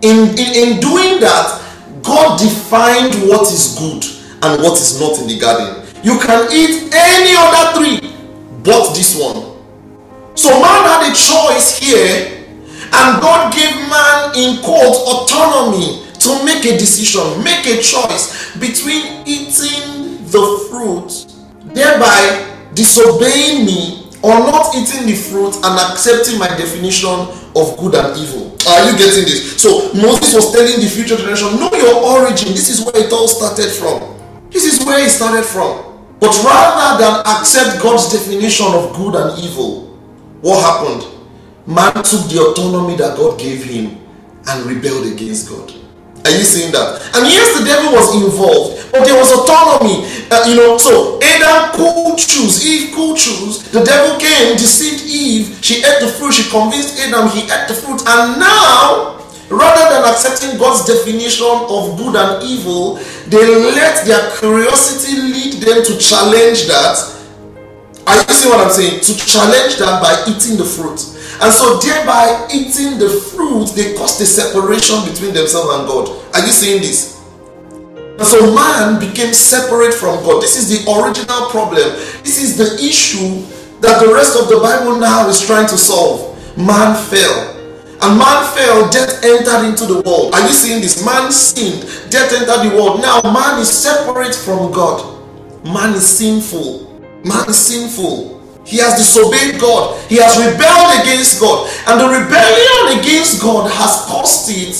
[0.01, 1.63] In, in, in doing that,
[2.01, 4.05] God defined what is good
[4.43, 5.85] and what is not in the garden.
[6.03, 8.13] You can eat any other tree
[8.63, 9.55] but this one.
[10.35, 12.36] So man had a choice here,
[12.93, 19.23] and God gave man in quote autonomy to make a decision, make a choice between
[19.25, 21.11] eating the fruit,
[21.73, 27.09] thereby disobeying me or not eating the fruit and accepting my definition
[27.55, 28.55] of good and evil.
[28.67, 29.61] Are you getting this?
[29.61, 32.49] So Moses was telling the future generation, know your origin.
[32.49, 34.17] This is where it all started from.
[34.49, 35.85] This is where it started from.
[36.19, 39.87] But rather than accept God's definition of good and evil,
[40.41, 41.16] what happened?
[41.67, 43.99] Man took the autonomy that God gave him
[44.47, 45.67] and rebelled against God.
[46.23, 47.03] Are you seeing that?
[47.11, 50.07] And yes, the devil was involved, but there was autonomy.
[50.31, 52.63] Uh, you know, so Adam could choose.
[52.63, 53.67] Eve could choose.
[53.71, 55.59] The devil came, deceived Eve.
[55.59, 56.39] She ate the fruit.
[56.39, 57.27] She convinced Adam.
[57.35, 57.99] He ate the fruit.
[58.07, 59.19] And now,
[59.51, 62.95] rather than accepting God's definition of good and evil,
[63.27, 63.43] they
[63.75, 66.95] let their curiosity lead them to challenge that.
[68.07, 69.03] Are you see what I'm saying?
[69.03, 71.16] To challenge that by eating the fruit.
[71.39, 76.09] And so, thereby eating the fruit, they caused a separation between themselves and God.
[76.33, 77.21] Are you seeing this?
[78.17, 80.41] And so, man became separate from God.
[80.41, 81.93] This is the original problem.
[82.25, 83.45] This is the issue
[83.81, 86.33] that the rest of the Bible now is trying to solve.
[86.57, 87.53] Man fell.
[88.01, 90.33] And man fell, death entered into the world.
[90.33, 91.03] Are you seeing this?
[91.05, 93.01] Man sinned, death entered the world.
[93.01, 95.17] Now, man is separate from God.
[95.65, 97.01] Man is sinful.
[97.23, 98.36] Man is sinful.
[98.67, 99.95] He has disobeyed God.
[100.09, 101.71] He has rebelled against God.
[101.87, 104.75] And the rebellion against God has caused it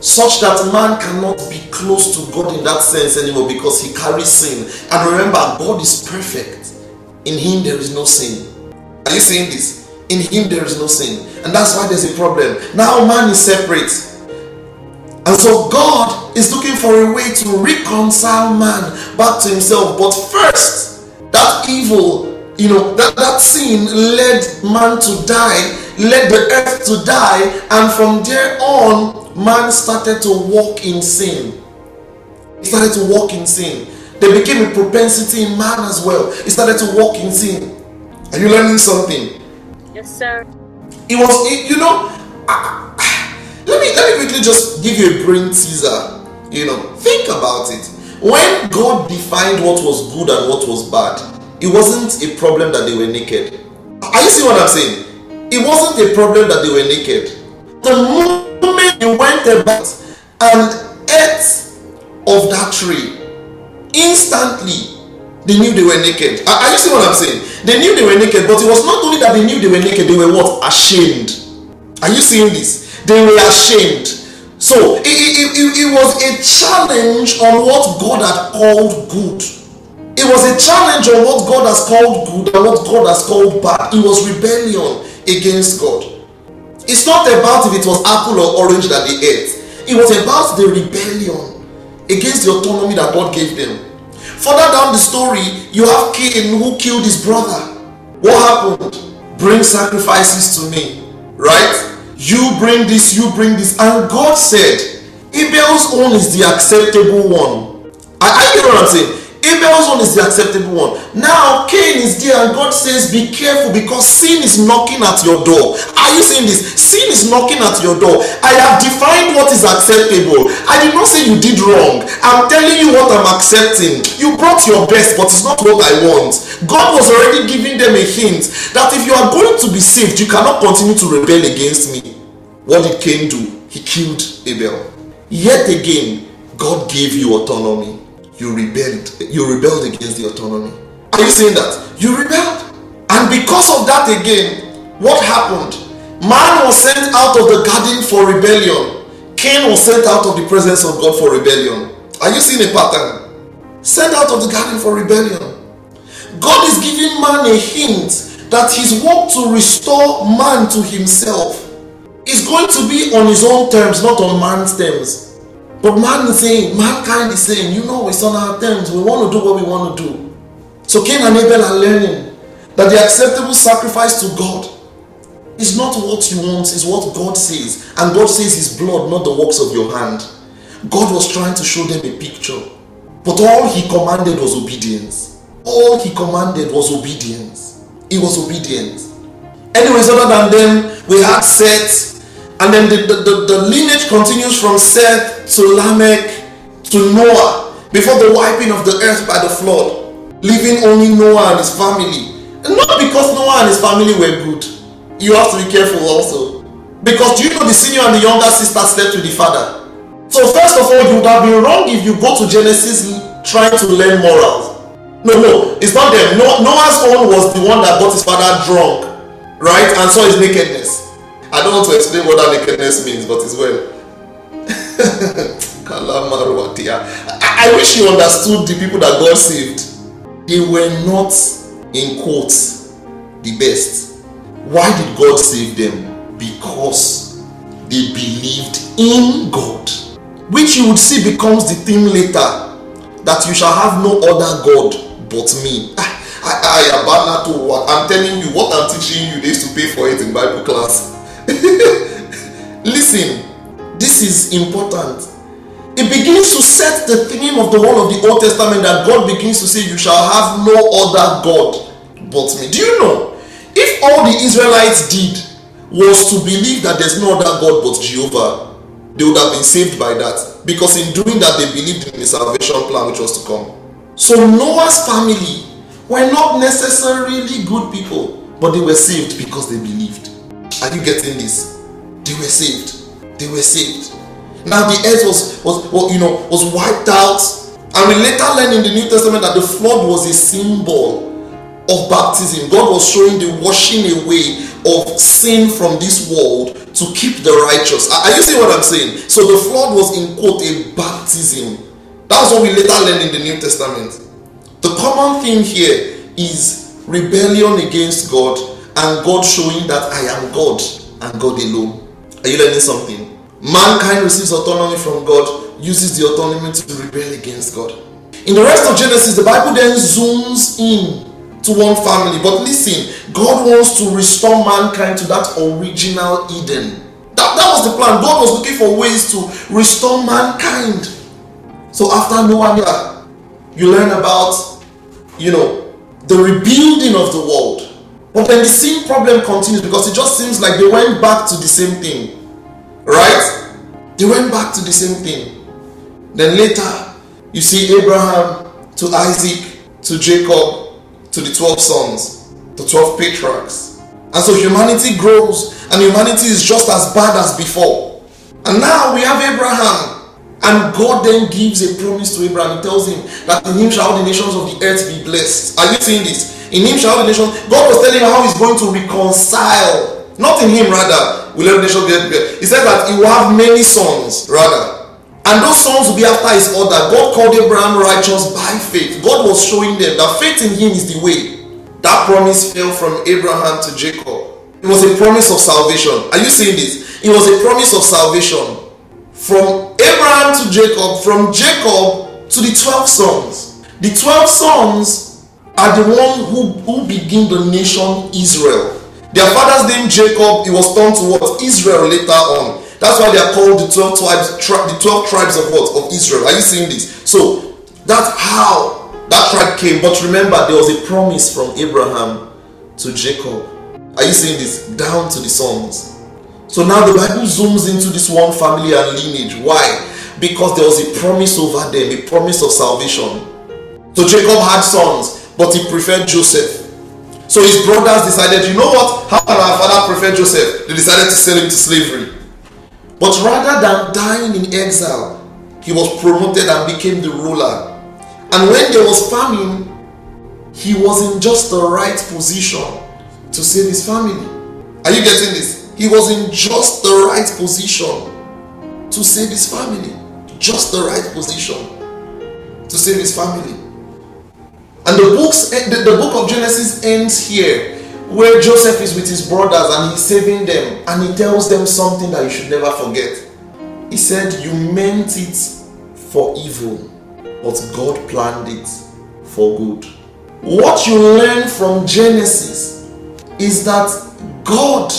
[0.00, 4.28] such that man cannot be close to God in that sense anymore because he carries
[4.28, 4.64] sin.
[4.90, 6.72] And remember, God is perfect.
[7.26, 8.48] In him there is no sin.
[9.04, 9.92] Are you saying this?
[10.08, 11.26] In him there is no sin.
[11.44, 12.56] And that's why there's a problem.
[12.74, 13.92] Now man is separate.
[15.26, 19.98] And so God is looking for a way to reconcile man back to himself.
[19.98, 26.48] But first, that evil you know that that sin led man to die led the
[26.52, 31.62] earth to die and from there on man started to walk in sin.
[32.60, 33.86] He started to walk in sin.
[34.18, 36.32] There became a propensity in man as well.
[36.32, 37.76] He started to walk in sin.
[38.32, 39.40] Are you learning something?
[39.94, 40.46] Yes sir.
[41.08, 42.12] It was it, you know
[43.66, 46.94] let me let me quickly just give you a brain teaser you know.
[46.96, 47.84] Think about it.
[48.22, 52.84] When god defined what was good and what was bad it wasn't a problem that
[52.84, 53.54] they were naked.
[54.02, 55.48] Are you seeing what I'm saying?
[55.50, 57.32] It wasn't a problem that they were naked.
[57.82, 59.88] The moment they went about
[60.40, 60.68] and
[61.08, 61.46] ate
[62.28, 63.16] of that tree,
[63.94, 65.00] instantly
[65.46, 66.46] they knew they were naked.
[66.46, 67.40] Are you seeing what I'm saying?
[67.64, 69.82] They knew they were naked, but it was not only that they knew they were
[69.82, 70.66] naked, they were what?
[70.66, 71.40] Ashamed.
[72.02, 73.02] Are you seeing this?
[73.06, 74.08] They were ashamed.
[74.58, 79.55] So it, it, it, it was a challenge on what God had called good.
[80.16, 83.62] It was a challenge on what God has called good and what God has called
[83.62, 83.92] bad.
[83.92, 86.16] It was rebellion against God.
[86.88, 89.52] It's not about if it was apple or orange that they ate.
[89.88, 91.66] It was about the rebellion
[92.08, 93.76] against the autonomy that God gave them.
[94.40, 95.42] Further down the story,
[95.72, 97.76] you have Cain who killed his brother.
[98.20, 99.38] What happened?
[99.38, 101.04] Bring sacrifices to me,
[101.36, 101.98] right?
[102.16, 103.78] You bring this, you bring this.
[103.78, 105.04] And God said,
[105.34, 107.92] Abel's own is the acceptable one.
[108.20, 109.25] I get what I'm saying.
[109.46, 110.92] Abel's one is the acceptable one.
[111.14, 115.44] Now Cain is there, and God says, Be careful because sin is knocking at your
[115.46, 115.78] door.
[115.78, 116.74] Are you saying this?
[116.74, 118.22] Sin is knocking at your door.
[118.42, 120.50] I have defined what is acceptable.
[120.66, 122.02] I did not say you did wrong.
[122.26, 124.02] I'm telling you what I'm accepting.
[124.18, 126.34] You brought your best, but it's not what I want.
[126.66, 130.18] God was already giving them a hint that if you are going to be saved,
[130.18, 132.12] you cannot continue to rebel against me.
[132.66, 133.62] What did Cain do?
[133.68, 134.92] He killed Abel.
[135.28, 136.26] Yet again,
[136.56, 137.95] God gave you autonomy.
[138.38, 139.16] You rebelled.
[139.20, 140.72] You rebelled against the autonomy.
[141.12, 141.96] Are you saying that?
[141.98, 142.68] You rebelled.
[143.08, 145.72] And because of that again, what happened?
[146.20, 149.04] Man was sent out of the garden for rebellion.
[149.36, 151.94] Cain was sent out of the presence of God for rebellion.
[152.20, 153.32] Are you seeing a pattern?
[153.82, 155.40] Sent out of the garden for rebellion.
[156.40, 161.72] God is giving man a hint that his work to restore man to himself
[162.26, 165.25] is going to be on his own terms, not on man's terms.
[165.82, 168.90] But man is saying, mankind is saying, you know, it's on our terms.
[168.90, 170.36] We want to do what we want to do.
[170.86, 172.36] So Cain and Abel are learning
[172.76, 174.70] that the acceptable sacrifice to God
[175.58, 177.92] is not what you want, is what God says.
[177.96, 180.24] And God says his blood, not the works of your hand.
[180.90, 182.60] God was trying to show them a picture.
[183.24, 185.42] But all he commanded was obedience.
[185.64, 187.84] All he commanded was obedience.
[188.10, 189.02] He was obedient.
[189.74, 192.15] Anyways, other than them, we had Seth,
[192.58, 196.44] and then the, the, the, the lineage continues from Seth to Lamech
[196.88, 201.58] to Noah before the wiping of the earth by the flood, leaving only Noah and
[201.60, 202.32] his family.
[202.64, 204.64] And not because Noah and his family were good.
[205.20, 206.62] You have to be careful also.
[207.04, 209.84] Because do you know the senior and the younger sister slept with the father?
[210.28, 213.76] So first of all, you would have been wrong if you go to Genesis trying
[213.78, 214.80] to learn morals.
[215.24, 216.38] No, no, it's not them.
[216.38, 219.06] Noah's own was the one that got his father drunk,
[219.60, 221.05] right, and saw his nakedness.
[221.56, 223.94] I don't want to explain what that nakedness means, but it's well.
[226.92, 229.80] I, I wish you understood the people that God saved.
[230.46, 231.32] They were not,
[231.96, 232.92] in quotes,
[233.40, 234.18] the best.
[234.68, 236.36] Why did God save them?
[236.36, 237.42] Because
[237.88, 239.88] they believed in God.
[240.52, 242.52] Which you would see becomes the theme later
[243.24, 244.92] that you shall have no other God
[245.30, 245.94] but me.
[245.96, 249.88] Ah, I, I, I, I'm telling you, what I'm teaching you, they used to pay
[249.94, 251.15] for it in Bible class.
[252.84, 253.42] Listen,
[253.98, 255.26] this is important.
[255.96, 259.26] It begins to set the theme of the whole of the Old Testament that God
[259.26, 261.92] begins to say, You shall have no other God
[262.30, 262.68] but me.
[262.70, 263.40] Do you know?
[263.74, 265.40] If all the Israelites did
[265.90, 268.76] was to believe that there's no other God but Jehovah,
[269.16, 270.62] they would have been saved by that.
[270.66, 273.72] Because in doing that, they believed in the salvation plan which was to come.
[274.16, 275.64] So Noah's family
[276.08, 280.35] were not necessarily good people, but they were saved because they believed.
[280.82, 281.80] Are you getting this?
[282.24, 283.38] They were saved.
[283.38, 284.12] They were saved.
[284.66, 287.40] Now the earth was, was, was you know was wiped out.
[287.96, 291.32] And we later learn in the New Testament that the flood was a symbol
[291.88, 292.68] of baptism.
[292.68, 298.12] God was showing the washing away of sin from this world to keep the righteous.
[298.12, 299.30] Are you seeing what I'm saying?
[299.30, 301.78] So the flood was in quote a baptism.
[302.28, 304.12] That's what we later learned in the New Testament.
[304.82, 310.80] The common theme here is rebellion against God and God showing that I am God
[311.20, 312.08] and God alone.
[312.42, 313.38] Are you learning something?
[313.60, 317.92] Mankind receives autonomy from God, uses the autonomy to rebel against God.
[318.46, 321.26] In the rest of Genesis, the Bible then zooms in
[321.62, 322.38] to one family.
[322.42, 327.02] But listen, God wants to restore mankind to that original Eden.
[327.34, 328.22] That, that was the plan.
[328.22, 331.10] God was looking for ways to restore mankind.
[331.92, 333.26] So after Noah,
[333.74, 334.84] you learn about,
[335.38, 335.92] you know,
[336.28, 337.85] the rebuilding of the world.
[338.36, 341.56] But then the same problem continues because it just seems like they went back to
[341.56, 342.36] the same thing.
[343.06, 343.72] Right?
[344.18, 345.64] They went back to the same thing.
[346.34, 347.14] Then later,
[347.54, 351.00] you see Abraham to Isaac to Jacob
[351.32, 354.02] to the 12 sons, the 12 patriarchs.
[354.34, 358.22] And so humanity grows and humanity is just as bad as before.
[358.66, 360.28] And now we have Abraham.
[360.62, 362.76] And God then gives a promise to Abraham.
[362.76, 365.80] He tells him that in him shall all the nations of the earth be blessed.
[365.80, 366.55] Are you seeing this?
[366.72, 367.52] In him shall all the nations.
[367.70, 370.26] God was telling him how he's going to reconcile.
[370.38, 371.52] Not in him, rather.
[371.56, 372.12] Will every nation be
[372.60, 374.96] He said that he will have many sons, rather.
[375.46, 376.98] And those sons will be after his order.
[377.08, 379.22] God called Abraham righteous by faith.
[379.22, 381.64] God was showing them that faith in him is the way.
[382.02, 384.58] That promise fell from Abraham to Jacob.
[384.82, 386.12] It was a promise of salvation.
[386.32, 387.24] Are you seeing this?
[387.24, 388.90] It was a promise of salvation.
[389.32, 393.82] From Abraham to Jacob, from Jacob to the 12 sons.
[394.00, 395.25] The 12 sons
[395.78, 398.96] are the one who, who begin the nation Israel.
[399.32, 401.62] Their father's name Jacob, he was turned to what?
[401.62, 402.82] Israel later on.
[402.98, 405.92] That's why they are called the 12 tribes, tri- the 12 tribes of what?
[405.92, 406.46] Of Israel.
[406.48, 407.22] Are you seeing this?
[407.28, 410.00] So that's how that tribe came.
[410.00, 412.50] But remember, there was a promise from Abraham
[412.96, 413.68] to Jacob.
[414.16, 414.88] Are you seeing this?
[414.96, 416.16] Down to the sons.
[416.68, 419.54] So now the Bible zooms into this one family and lineage.
[419.60, 419.84] Why?
[420.40, 423.44] Because there was a promise over them, a promise of salvation.
[424.14, 426.84] So Jacob had sons but he preferred Joseph.
[427.48, 429.30] So his brothers decided, you know what?
[429.30, 430.88] How can our father prefer Joseph?
[430.88, 432.34] They decided to sell him to slavery.
[433.18, 435.42] But rather than dying in exile,
[435.82, 437.92] he was promoted and became the ruler.
[438.52, 439.86] And when there was famine,
[440.74, 442.84] he was in just the right position
[443.52, 444.44] to save his family.
[445.04, 445.94] Are you getting this?
[445.96, 450.14] He was in just the right position to save his family.
[450.58, 451.76] Just the right position
[452.88, 453.85] to save his family.
[455.06, 457.96] And the books, eh, the, the book of Genesis ends here,
[458.28, 462.32] where Joseph is with his brothers and he's saving them, and he tells them something
[462.32, 463.40] that you should never forget.
[464.10, 465.56] He said, You meant it
[466.16, 466.96] for evil,
[467.62, 468.88] but God planned it
[469.44, 470.04] for good.
[470.62, 473.08] What you learn from Genesis
[473.60, 474.10] is that
[474.64, 475.12] God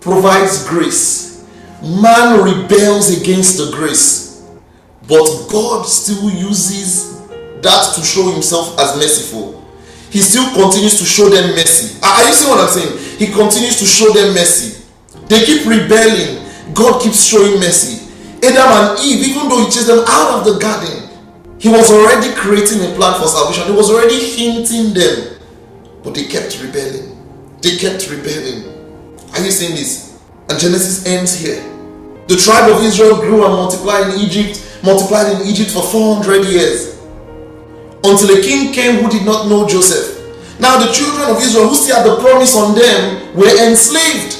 [0.00, 1.46] provides grace.
[1.82, 4.46] Man rebels against the grace,
[5.08, 7.13] but God still uses
[7.64, 9.64] that to show himself as merciful.
[10.10, 11.98] He still continues to show them mercy.
[12.02, 13.18] Are you seeing what I'm saying?
[13.18, 14.84] He continues to show them mercy.
[15.26, 16.44] They keep rebelling.
[16.72, 18.06] God keeps showing mercy.
[18.44, 21.08] Adam and Eve, even though he chased them out of the garden,
[21.58, 23.66] he was already creating a plan for salvation.
[23.66, 25.40] He was already hinting them.
[26.04, 27.16] But they kept rebelling.
[27.62, 28.68] They kept rebelling.
[29.32, 30.20] Are you seeing this?
[30.50, 31.62] And Genesis ends here.
[32.28, 36.93] The tribe of Israel grew and multiplied in Egypt, multiplied in Egypt for 400 years.
[38.04, 40.20] Until a king came who did not know Joseph.
[40.60, 44.32] Now the children of Israel who still had the promise on them were enslaved.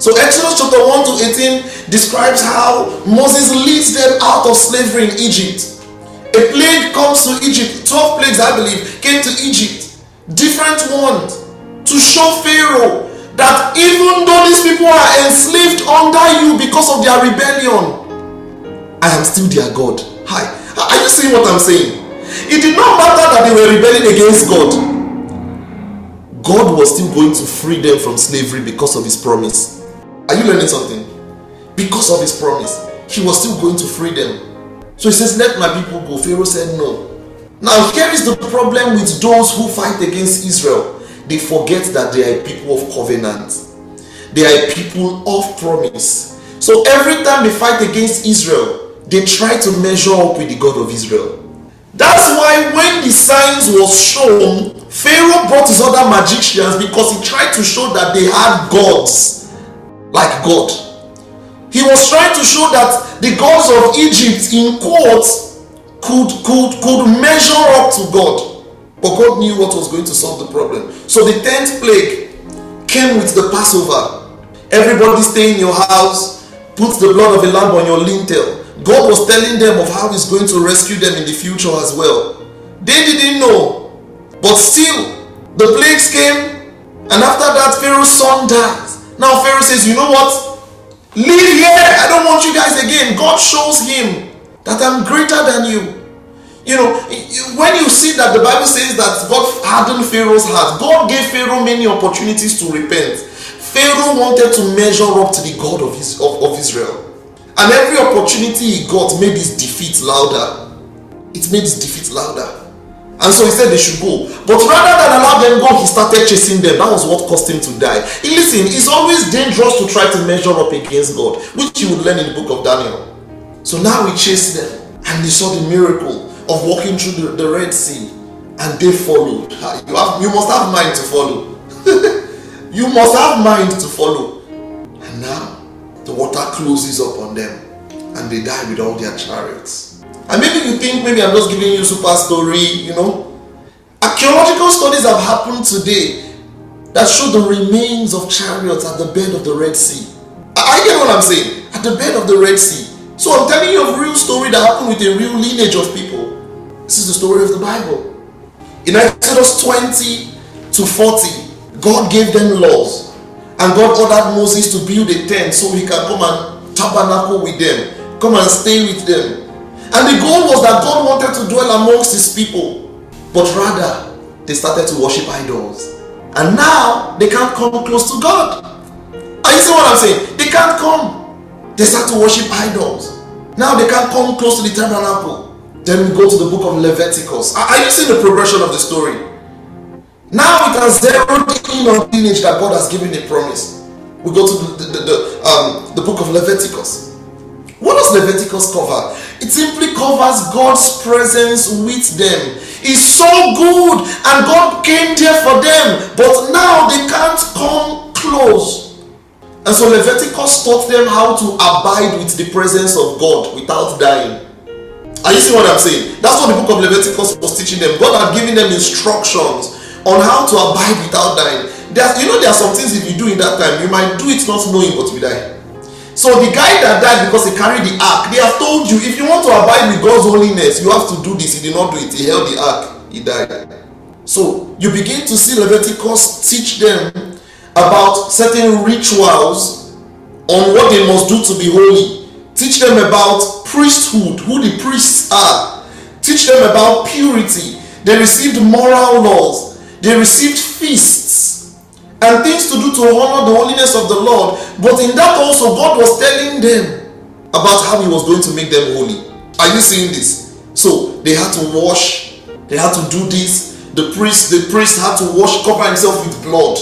[0.00, 5.18] So Exodus chapter 1 to 18 describes how Moses leads them out of slavery in
[5.18, 5.84] Egypt.
[6.32, 7.86] A plague comes to Egypt.
[7.86, 9.98] 12 plagues, I believe, came to Egypt.
[10.32, 11.44] Different ones
[11.84, 17.20] to show Pharaoh that even though these people are enslaved under you because of their
[17.20, 17.98] rebellion,
[19.02, 20.00] I am still their God.
[20.24, 20.48] Hi.
[20.80, 21.99] Are you seeing what I'm saying?
[22.46, 24.70] It did not matter that they were rebelling against God.
[26.42, 29.84] God was still going to free them from slavery because of his promise.
[30.28, 31.06] Are you learning something?
[31.76, 34.84] Because of his promise, he was still going to free them.
[34.96, 36.18] So he says, Let my people go.
[36.18, 37.08] Pharaoh said, No.
[37.60, 40.98] Now, here is the problem with those who fight against Israel.
[41.26, 43.52] They forget that they are people of covenant,
[44.32, 46.38] they are people of promise.
[46.60, 50.78] So every time they fight against Israel, they try to measure up with the God
[50.78, 51.49] of Israel.
[51.94, 57.52] That's why when the signs was shown, Pharaoh brought his other magicians because he tried
[57.54, 59.52] to show that they had gods
[60.12, 60.70] like God.
[61.72, 65.66] He was trying to show that the gods of Egypt in quotes
[66.02, 68.66] could could could measure up to God.
[69.00, 70.92] But God knew what was going to solve the problem.
[71.08, 72.30] So the tenth plague
[72.86, 74.28] came with the Passover.
[74.70, 78.59] Everybody stay in your house, put the blood of a lamb on your lintel.
[78.84, 81.94] God was telling them of how He's going to rescue them in the future as
[81.94, 82.46] well.
[82.82, 83.92] They didn't know.
[84.40, 85.20] But still,
[85.56, 86.72] the plagues came,
[87.12, 89.18] and after that, Pharaoh's son dies.
[89.18, 90.58] Now Pharaoh says, You know what?
[91.16, 91.68] Leave here.
[91.68, 93.16] I don't want you guys again.
[93.16, 94.30] God shows him
[94.64, 96.00] that I'm greater than you.
[96.64, 96.94] You know,
[97.58, 101.64] when you see that the Bible says that God hardened Pharaoh's heart, God gave Pharaoh
[101.64, 103.18] many opportunities to repent.
[103.18, 107.09] Pharaoh wanted to measure up to the God of, his, of, of Israel.
[107.60, 110.72] And every opportunity he got made his defeat louder.
[111.34, 112.48] It made his defeat louder.
[113.20, 114.32] And so he said they should go.
[114.48, 116.78] But rather than allow them go, he started chasing them.
[116.78, 118.00] That was what caused him to die.
[118.24, 122.18] Listen, it's always dangerous to try to measure up against God, which you would learn
[122.18, 123.04] in the book of Daniel.
[123.62, 127.50] So now he chased them, and they saw the miracle of walking through the, the
[127.50, 128.08] Red Sea,
[128.56, 129.52] and they followed.
[129.52, 131.60] You, have, you must have mind to follow.
[132.72, 134.40] you must have mind to follow.
[134.48, 135.59] And now
[136.04, 137.50] the water closes up on them,
[137.90, 140.02] and they die with all their chariots.
[140.28, 143.26] And maybe you think maybe I'm just giving you super story, you know.
[144.02, 146.30] Archaeological studies have happened today
[146.94, 150.06] that show the remains of chariots at the bed of the Red Sea.
[150.56, 151.66] I get what I'm saying?
[151.72, 152.86] At the bed of the Red Sea.
[153.16, 156.30] So I'm telling you a real story that happened with a real lineage of people.
[156.84, 158.16] This is the story of the Bible.
[158.86, 160.32] In Exodus 20
[160.72, 163.09] to 40, God gave them laws.
[163.60, 167.58] And God ordered Moses to build a tent so he can come and tabernacle with
[167.60, 169.50] them, come and stay with them.
[169.92, 172.88] And the goal was that God wanted to dwell amongst his people.
[173.34, 175.84] But rather, they started to worship idols.
[176.36, 178.64] And now they can't come close to God.
[178.64, 180.36] Are you see what I'm saying?
[180.38, 181.74] They can't come.
[181.76, 183.18] They start to worship idols.
[183.58, 185.54] Now they can't come close to the tabernacle.
[185.84, 187.56] Then we go to the book of Leviticus.
[187.56, 189.29] Are you seeing the progression of the story?
[190.30, 191.26] Now we can zero
[191.74, 193.82] in on that God has given a promise.
[194.22, 197.18] We go to the, the, the, um, the book of Leviticus.
[197.80, 199.16] What does Leviticus cover?
[199.40, 202.62] It simply covers God's presence with them.
[202.86, 203.26] It's so
[203.56, 209.02] good, and God came there for them, but now they can't come close.
[209.66, 214.46] And so Leviticus taught them how to abide with the presence of God without dying.
[215.24, 216.22] Are you seeing what I'm saying?
[216.22, 217.98] That's what the book of Leviticus was teaching them.
[217.98, 221.68] God had given them instructions on how to abide without dying.
[221.92, 224.16] There's, you know, there are some things if you do in that time, you might
[224.16, 225.58] do it not knowing but you die.
[226.14, 229.16] So the guy that died because he carried the ark, they have told you if
[229.16, 231.56] you want to abide with God's holiness, you have to do this.
[231.56, 232.12] He did not do it.
[232.12, 233.10] He held the ark.
[233.10, 233.68] He died.
[234.24, 237.38] So you begin to see Leviticus teach them
[237.72, 239.96] about certain rituals
[240.48, 242.28] on what they must do to be holy.
[242.54, 245.86] Teach them about priesthood, who the priests are.
[246.20, 247.80] Teach them about purity.
[248.04, 249.69] They received moral laws.
[250.00, 251.78] They received feasts
[252.22, 254.60] and things to do to honor the holiness of the Lord.
[254.80, 257.06] But in that also, God was telling them
[257.50, 259.28] about how He was going to make them holy.
[259.58, 260.62] Are you seeing this?
[260.74, 263.70] So they had to wash, they had to do this.
[263.94, 266.78] The priest, the priest had to wash, cover himself with blood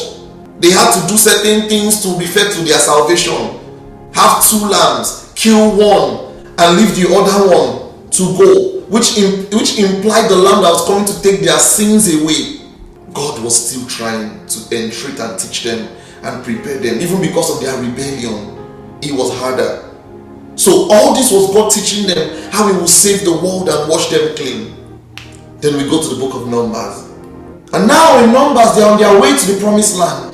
[0.60, 3.32] they had to do certain things to refer to their salvation.
[4.12, 9.16] Have two lambs, kill one, and leave the other one to go, which,
[9.52, 12.57] which implied the lamb that was coming to take their sins away.
[13.18, 15.88] God was still trying to entreat and teach them
[16.22, 18.54] and prepare them, even because of their rebellion.
[19.02, 19.90] It was harder.
[20.54, 24.08] So, all this was God teaching them how He will save the world and wash
[24.10, 24.72] them clean.
[25.60, 27.10] Then we go to the book of Numbers.
[27.72, 30.32] And now in Numbers, they are on their way to the promised land.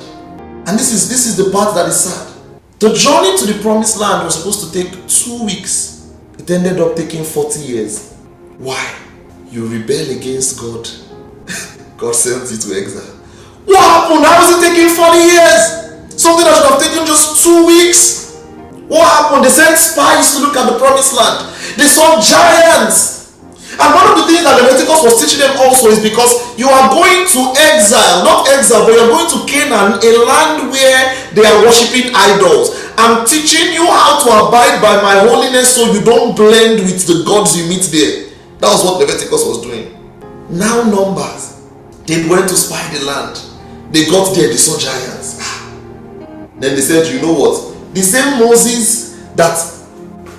[0.67, 2.33] And this is this is the part that is sad.
[2.79, 6.13] The journey to the promised land was supposed to take two weeks.
[6.37, 8.13] It ended up taking 40 years.
[8.59, 8.95] Why?
[9.49, 10.87] You rebel against God.
[11.97, 13.15] God sends you to exile.
[13.65, 14.25] What happened?
[14.25, 15.63] How is it taking 40 years?
[16.19, 18.35] Something that should have taken just two weeks.
[18.91, 19.47] What happened?
[19.47, 21.49] They sent spies to look at the promised land.
[21.79, 23.15] They saw giants.
[23.75, 26.87] And one of the things that Leviticus was teaching them also is because you are
[26.87, 27.41] going to
[27.75, 31.01] exile, not exile, but you're going to Canaan, a land where
[31.35, 32.71] they are worshiping idols.
[32.95, 37.23] I'm teaching you how to abide by my holiness so you don't blend with the
[37.27, 38.31] gods you meet there.
[38.63, 39.91] That was what Leviticus was doing.
[40.47, 41.54] Now, Numbers,
[42.07, 43.41] they went to spy the land.
[43.91, 45.39] They got there, they saw giants.
[45.41, 45.77] Ah.
[46.59, 47.93] Then they said, You know what?
[47.93, 49.55] The same Moses that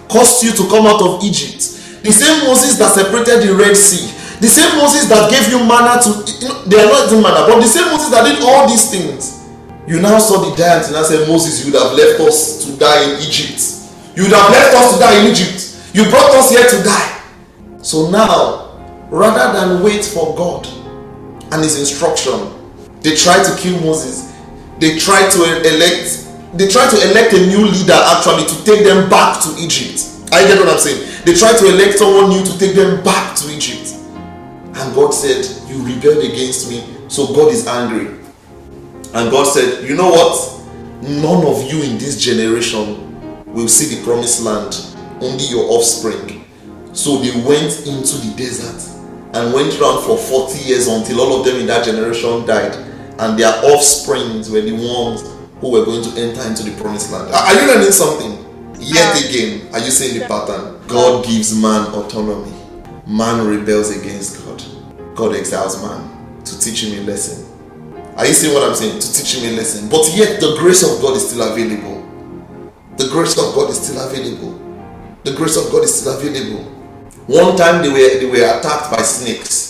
[0.08, 4.06] caused you to come out of Egypt the same Moses that separated the Red Sea,
[4.38, 7.50] the same Moses that gave you manna to, you know, they are not even manna,
[7.50, 9.42] but the same Moses that did all these things.
[9.90, 12.78] You now saw the giants and I said, Moses, you would have left us to
[12.78, 13.58] die in Egypt.
[14.14, 15.58] You would have left us to die in Egypt.
[15.94, 17.22] You brought us here to die.
[17.82, 18.78] So now,
[19.10, 20.62] rather than wait for God
[21.52, 22.52] and his instruction,
[23.00, 24.34] they try to kill Moses.
[24.78, 25.40] They try to
[25.74, 30.08] elect they try to elect a new leader actually to take them back to Egypt.
[30.32, 31.24] I get what I'm saying.
[31.24, 33.94] They tried to elect someone new to take them back to Egypt.
[34.74, 38.06] And God said, You rebelled against me, so God is angry.
[39.12, 40.62] And God said, You know what?
[41.02, 44.74] None of you in this generation will see the promised land,
[45.20, 46.44] only your offspring.
[46.92, 48.95] So they went into the desert
[49.36, 52.74] and went around for 40 years until all of them in that generation died.
[53.18, 55.22] And their offsprings were the ones
[55.60, 57.32] who were going to enter into the promised land.
[57.32, 58.44] Are you learning something?
[58.78, 60.80] Yet again, are you seeing the pattern?
[60.86, 62.52] God gives man autonomy.
[63.06, 64.62] Man rebels against God.
[65.14, 67.44] God exiles man to teach him a lesson.
[68.16, 68.98] Are you seeing what I'm saying?
[68.98, 69.88] To teach him a lesson.
[69.88, 72.02] But yet the grace of God is still available.
[72.96, 74.58] The grace of God is still available.
[75.24, 76.75] The grace of God is still available.
[77.26, 79.66] One time they were they were attacked by snakes.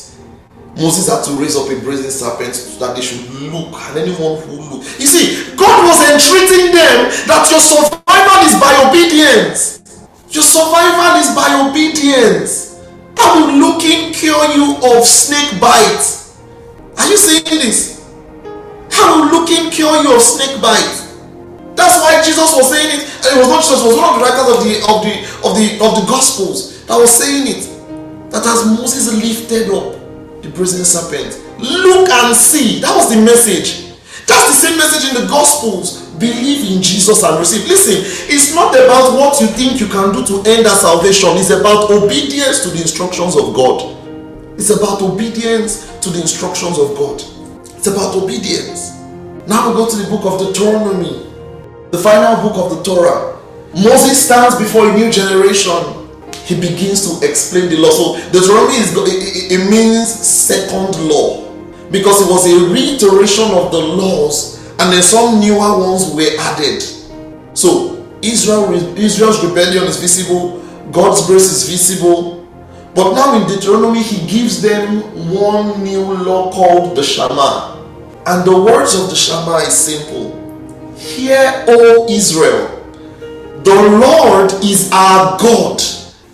[0.76, 4.36] Moses had to raise up a brazen serpent so that they should look, and anyone
[4.44, 4.84] who look.
[5.00, 9.80] You see, God was entreating them that your survival is by obedience.
[10.28, 12.84] Your survival is by obedience.
[13.16, 16.36] How will looking cure you of snake bites?
[17.00, 18.04] Are you seeing this?
[18.92, 21.08] How will looking cure you of snake bites?
[21.72, 23.02] That's why Jesus was saying it.
[23.32, 25.52] It was not Jesus, it was one of the writers of the of the of
[25.56, 28.30] the of the gospels that was saying it.
[28.30, 32.80] That as Moses lifted up the brazen serpent, look and see.
[32.80, 33.96] That was the message.
[34.26, 37.68] That's the same message in the gospels believe in Jesus and receive.
[37.68, 38.00] Listen,
[38.32, 41.90] it's not about what you think you can do to end our salvation, it's about
[41.90, 43.92] obedience to the instructions of God.
[44.58, 47.20] It's about obedience to the instructions of God.
[47.76, 48.96] It's about obedience.
[49.46, 51.28] Now we go to the book of Deuteronomy,
[51.90, 53.36] the final book of the Torah.
[53.74, 55.76] Moses stands before a new generation.
[56.46, 57.90] He begins to explain the law.
[57.90, 58.94] So Deuteronomy is
[59.50, 61.50] it means second law
[61.90, 66.82] because it was a reiteration of the laws and then some newer ones were added.
[67.54, 72.46] So Israel, Israel's rebellion is visible, God's grace is visible.
[72.94, 75.02] But now in Deuteronomy, he gives them
[75.34, 77.76] one new law called the Shema.
[78.24, 80.32] And the words of the Shema is simple
[80.96, 82.68] Hear, O Israel,
[83.64, 85.82] the Lord is our God.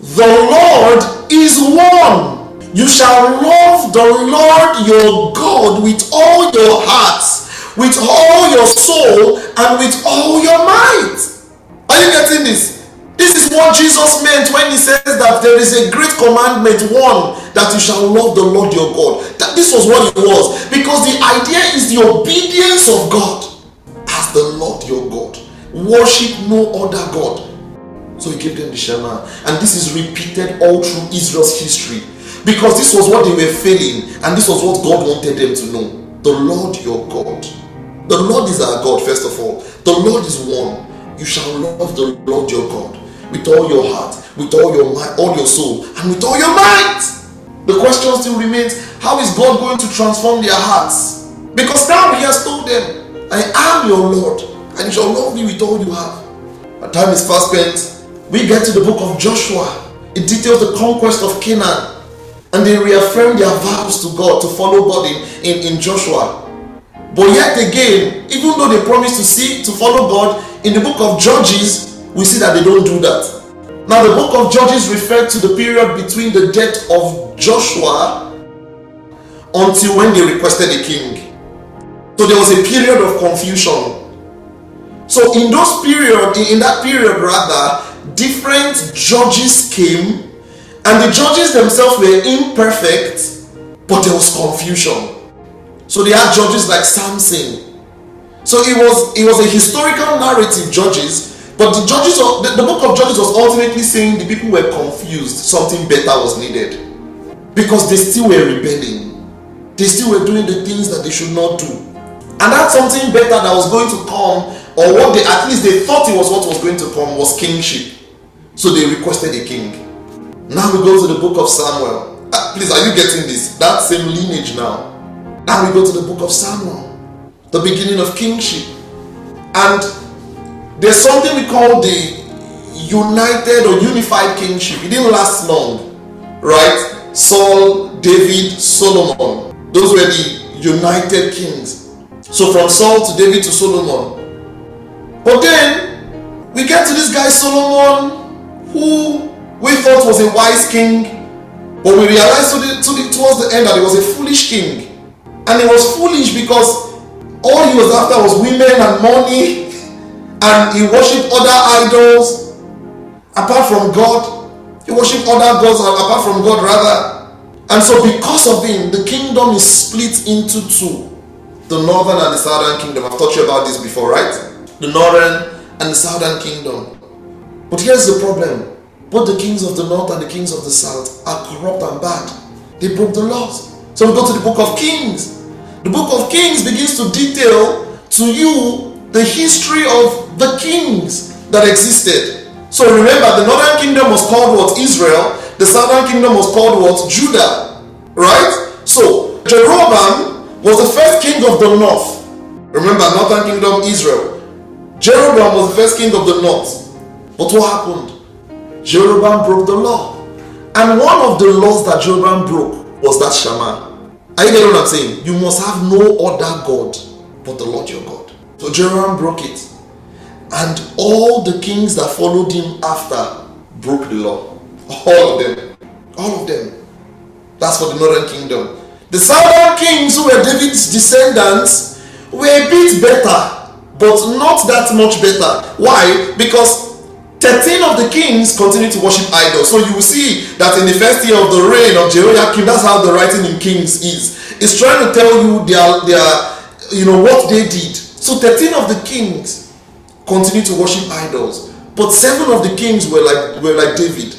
[0.03, 2.59] The Lord is one.
[2.75, 9.39] You shall love the Lord your God with all your hearts, with all your soul,
[9.39, 11.23] and with all your might.
[11.89, 12.91] Are you getting this?
[13.17, 17.39] This is what Jesus meant when he says that there is a great commandment, one,
[17.55, 19.23] that you shall love the Lord your God.
[19.39, 20.67] That this was what it was.
[20.67, 23.47] Because the idea is the obedience of God
[24.09, 25.39] as the Lord your God.
[25.73, 27.52] Worship no other God.
[28.23, 29.27] So he gave them the Shema.
[29.47, 32.07] And this is repeated all through Israel's history.
[32.45, 35.67] Because this was what they were failing, and this was what God wanted them to
[35.73, 35.87] know.
[36.23, 37.43] The Lord your God.
[38.09, 39.61] The Lord is our God, first of all.
[39.83, 40.87] The Lord is one.
[41.19, 42.99] You shall love the Lord your God
[43.33, 46.55] with all your heart, with all your mind, all your soul, and with all your
[46.55, 47.03] might.
[47.67, 51.27] The question still remains how is God going to transform their hearts?
[51.55, 53.43] Because now He has told them, I
[53.83, 54.43] am your Lord,
[54.79, 56.23] and you shall love me with all you have.
[56.83, 58.02] Our time is fast spent.
[58.33, 59.93] We get to the book of Joshua.
[60.17, 62.01] It details the conquest of Canaan.
[62.55, 66.41] And they reaffirm their vows to God to follow God in, in, in Joshua.
[67.15, 70.99] But yet again, even though they promise to see to follow God, in the book
[70.99, 73.43] of Judges, we see that they don't do that.
[73.87, 78.33] Now, the book of Judges referred to the period between the death of Joshua
[79.53, 81.37] until when they requested a king.
[82.17, 84.01] So there was a period of confusion.
[85.07, 90.31] So in those period, in that period rather, different judges came,
[90.85, 93.47] and the judges themselves were imperfect,
[93.87, 95.21] but there was confusion.
[95.87, 97.83] So they had judges like Samson.
[98.45, 102.67] So it was it was a historical narrative, judges, but the judges, of, the, the
[102.67, 105.37] book of Judges was ultimately saying the people were confused.
[105.37, 106.75] Something better was needed
[107.55, 109.23] because they still were rebelling.
[109.77, 111.71] They still were doing the things that they should not do.
[112.43, 115.87] And that something better that was going to come, or what they at least they
[115.87, 118.02] thought it was what was going to come, was kingship.
[118.55, 119.73] So they requested a king.
[120.49, 122.29] Now we go to the book of Samuel.
[122.33, 123.57] Uh, please, are you getting this?
[123.59, 124.91] That same lineage now.
[125.47, 126.99] Now we go to the book of Samuel,
[127.51, 128.69] the beginning of kingship.
[129.55, 129.83] And
[130.81, 132.23] there's something we call the
[132.75, 134.83] united or unified kingship.
[134.85, 137.11] It didn't last long, right?
[137.13, 139.73] Saul, David, Solomon.
[139.73, 141.95] Those were the united kings.
[142.21, 145.23] So from Saul to David to Solomon.
[145.25, 148.22] But then we get to this guy Solomon,
[148.73, 149.29] who
[149.61, 151.05] we thought was a wise king,
[151.85, 154.51] but we realized to the, to the, towards the end that he was a foolish
[154.51, 154.89] king.
[155.47, 156.93] And he was foolish because
[157.43, 159.71] all he was after was women and money
[160.43, 162.59] and he worshiped other idols
[163.37, 164.51] apart from God.
[164.87, 167.23] He worshiped other gods apart from God, rather.
[167.71, 171.13] And so, because of him, the kingdom is split into two
[171.69, 173.05] the northern and the southern kingdom.
[173.05, 174.33] I've taught you about this before, right?
[174.81, 176.92] The northern and the southern kingdom.
[177.73, 178.77] But here's the problem
[179.09, 182.01] both the kings of the north and the kings of the south are corrupt and
[182.03, 182.29] bad.
[182.81, 183.73] They broke the laws.
[183.95, 185.41] So we go to the book of Kings.
[185.83, 191.69] The book of Kings begins to detail to you the history of the kings that
[191.69, 192.53] existed.
[192.69, 194.79] So remember, the northern kingdom was called what?
[194.79, 195.41] Israel.
[195.57, 197.09] The southern kingdom was called what?
[197.11, 197.85] Judah.
[198.13, 198.53] Right?
[198.85, 202.21] So Jeroboam was the first king of the north.
[202.73, 204.41] Remember, northern kingdom, Israel.
[205.01, 206.82] Jeroboam was the first king of the north.
[207.37, 208.85] But what happened?
[208.85, 210.21] Jeroboam broke the law.
[210.75, 213.91] And one of the laws that Jeroboam broke was that Shema.
[214.39, 215.27] Are you getting what I'm saying?
[215.27, 216.97] You must have no other God
[217.45, 218.33] but the Lord your God.
[218.59, 219.69] So Jeroboam broke it.
[220.53, 223.47] And all the kings that followed him after
[223.81, 224.59] broke the law.
[225.07, 225.77] All of them.
[226.17, 226.87] All of them.
[227.59, 228.79] That's for the northern kingdom.
[229.11, 232.03] The southern kings who were David's descendants
[232.33, 235.69] were a bit better, but not that much better.
[235.77, 236.35] Why?
[236.39, 236.92] Because
[237.43, 239.69] 13 of the kings continued to worship idols.
[239.71, 242.87] So you will see that in the first year of the reign of Jehoiakim, that's
[242.87, 244.39] how the writing in Kings is.
[244.63, 246.23] It's trying to tell you their, their
[246.95, 247.97] you know, what they did.
[247.97, 249.75] So 13 of the kings
[250.27, 254.37] continued to worship idols, but seven of the kings were like were like David.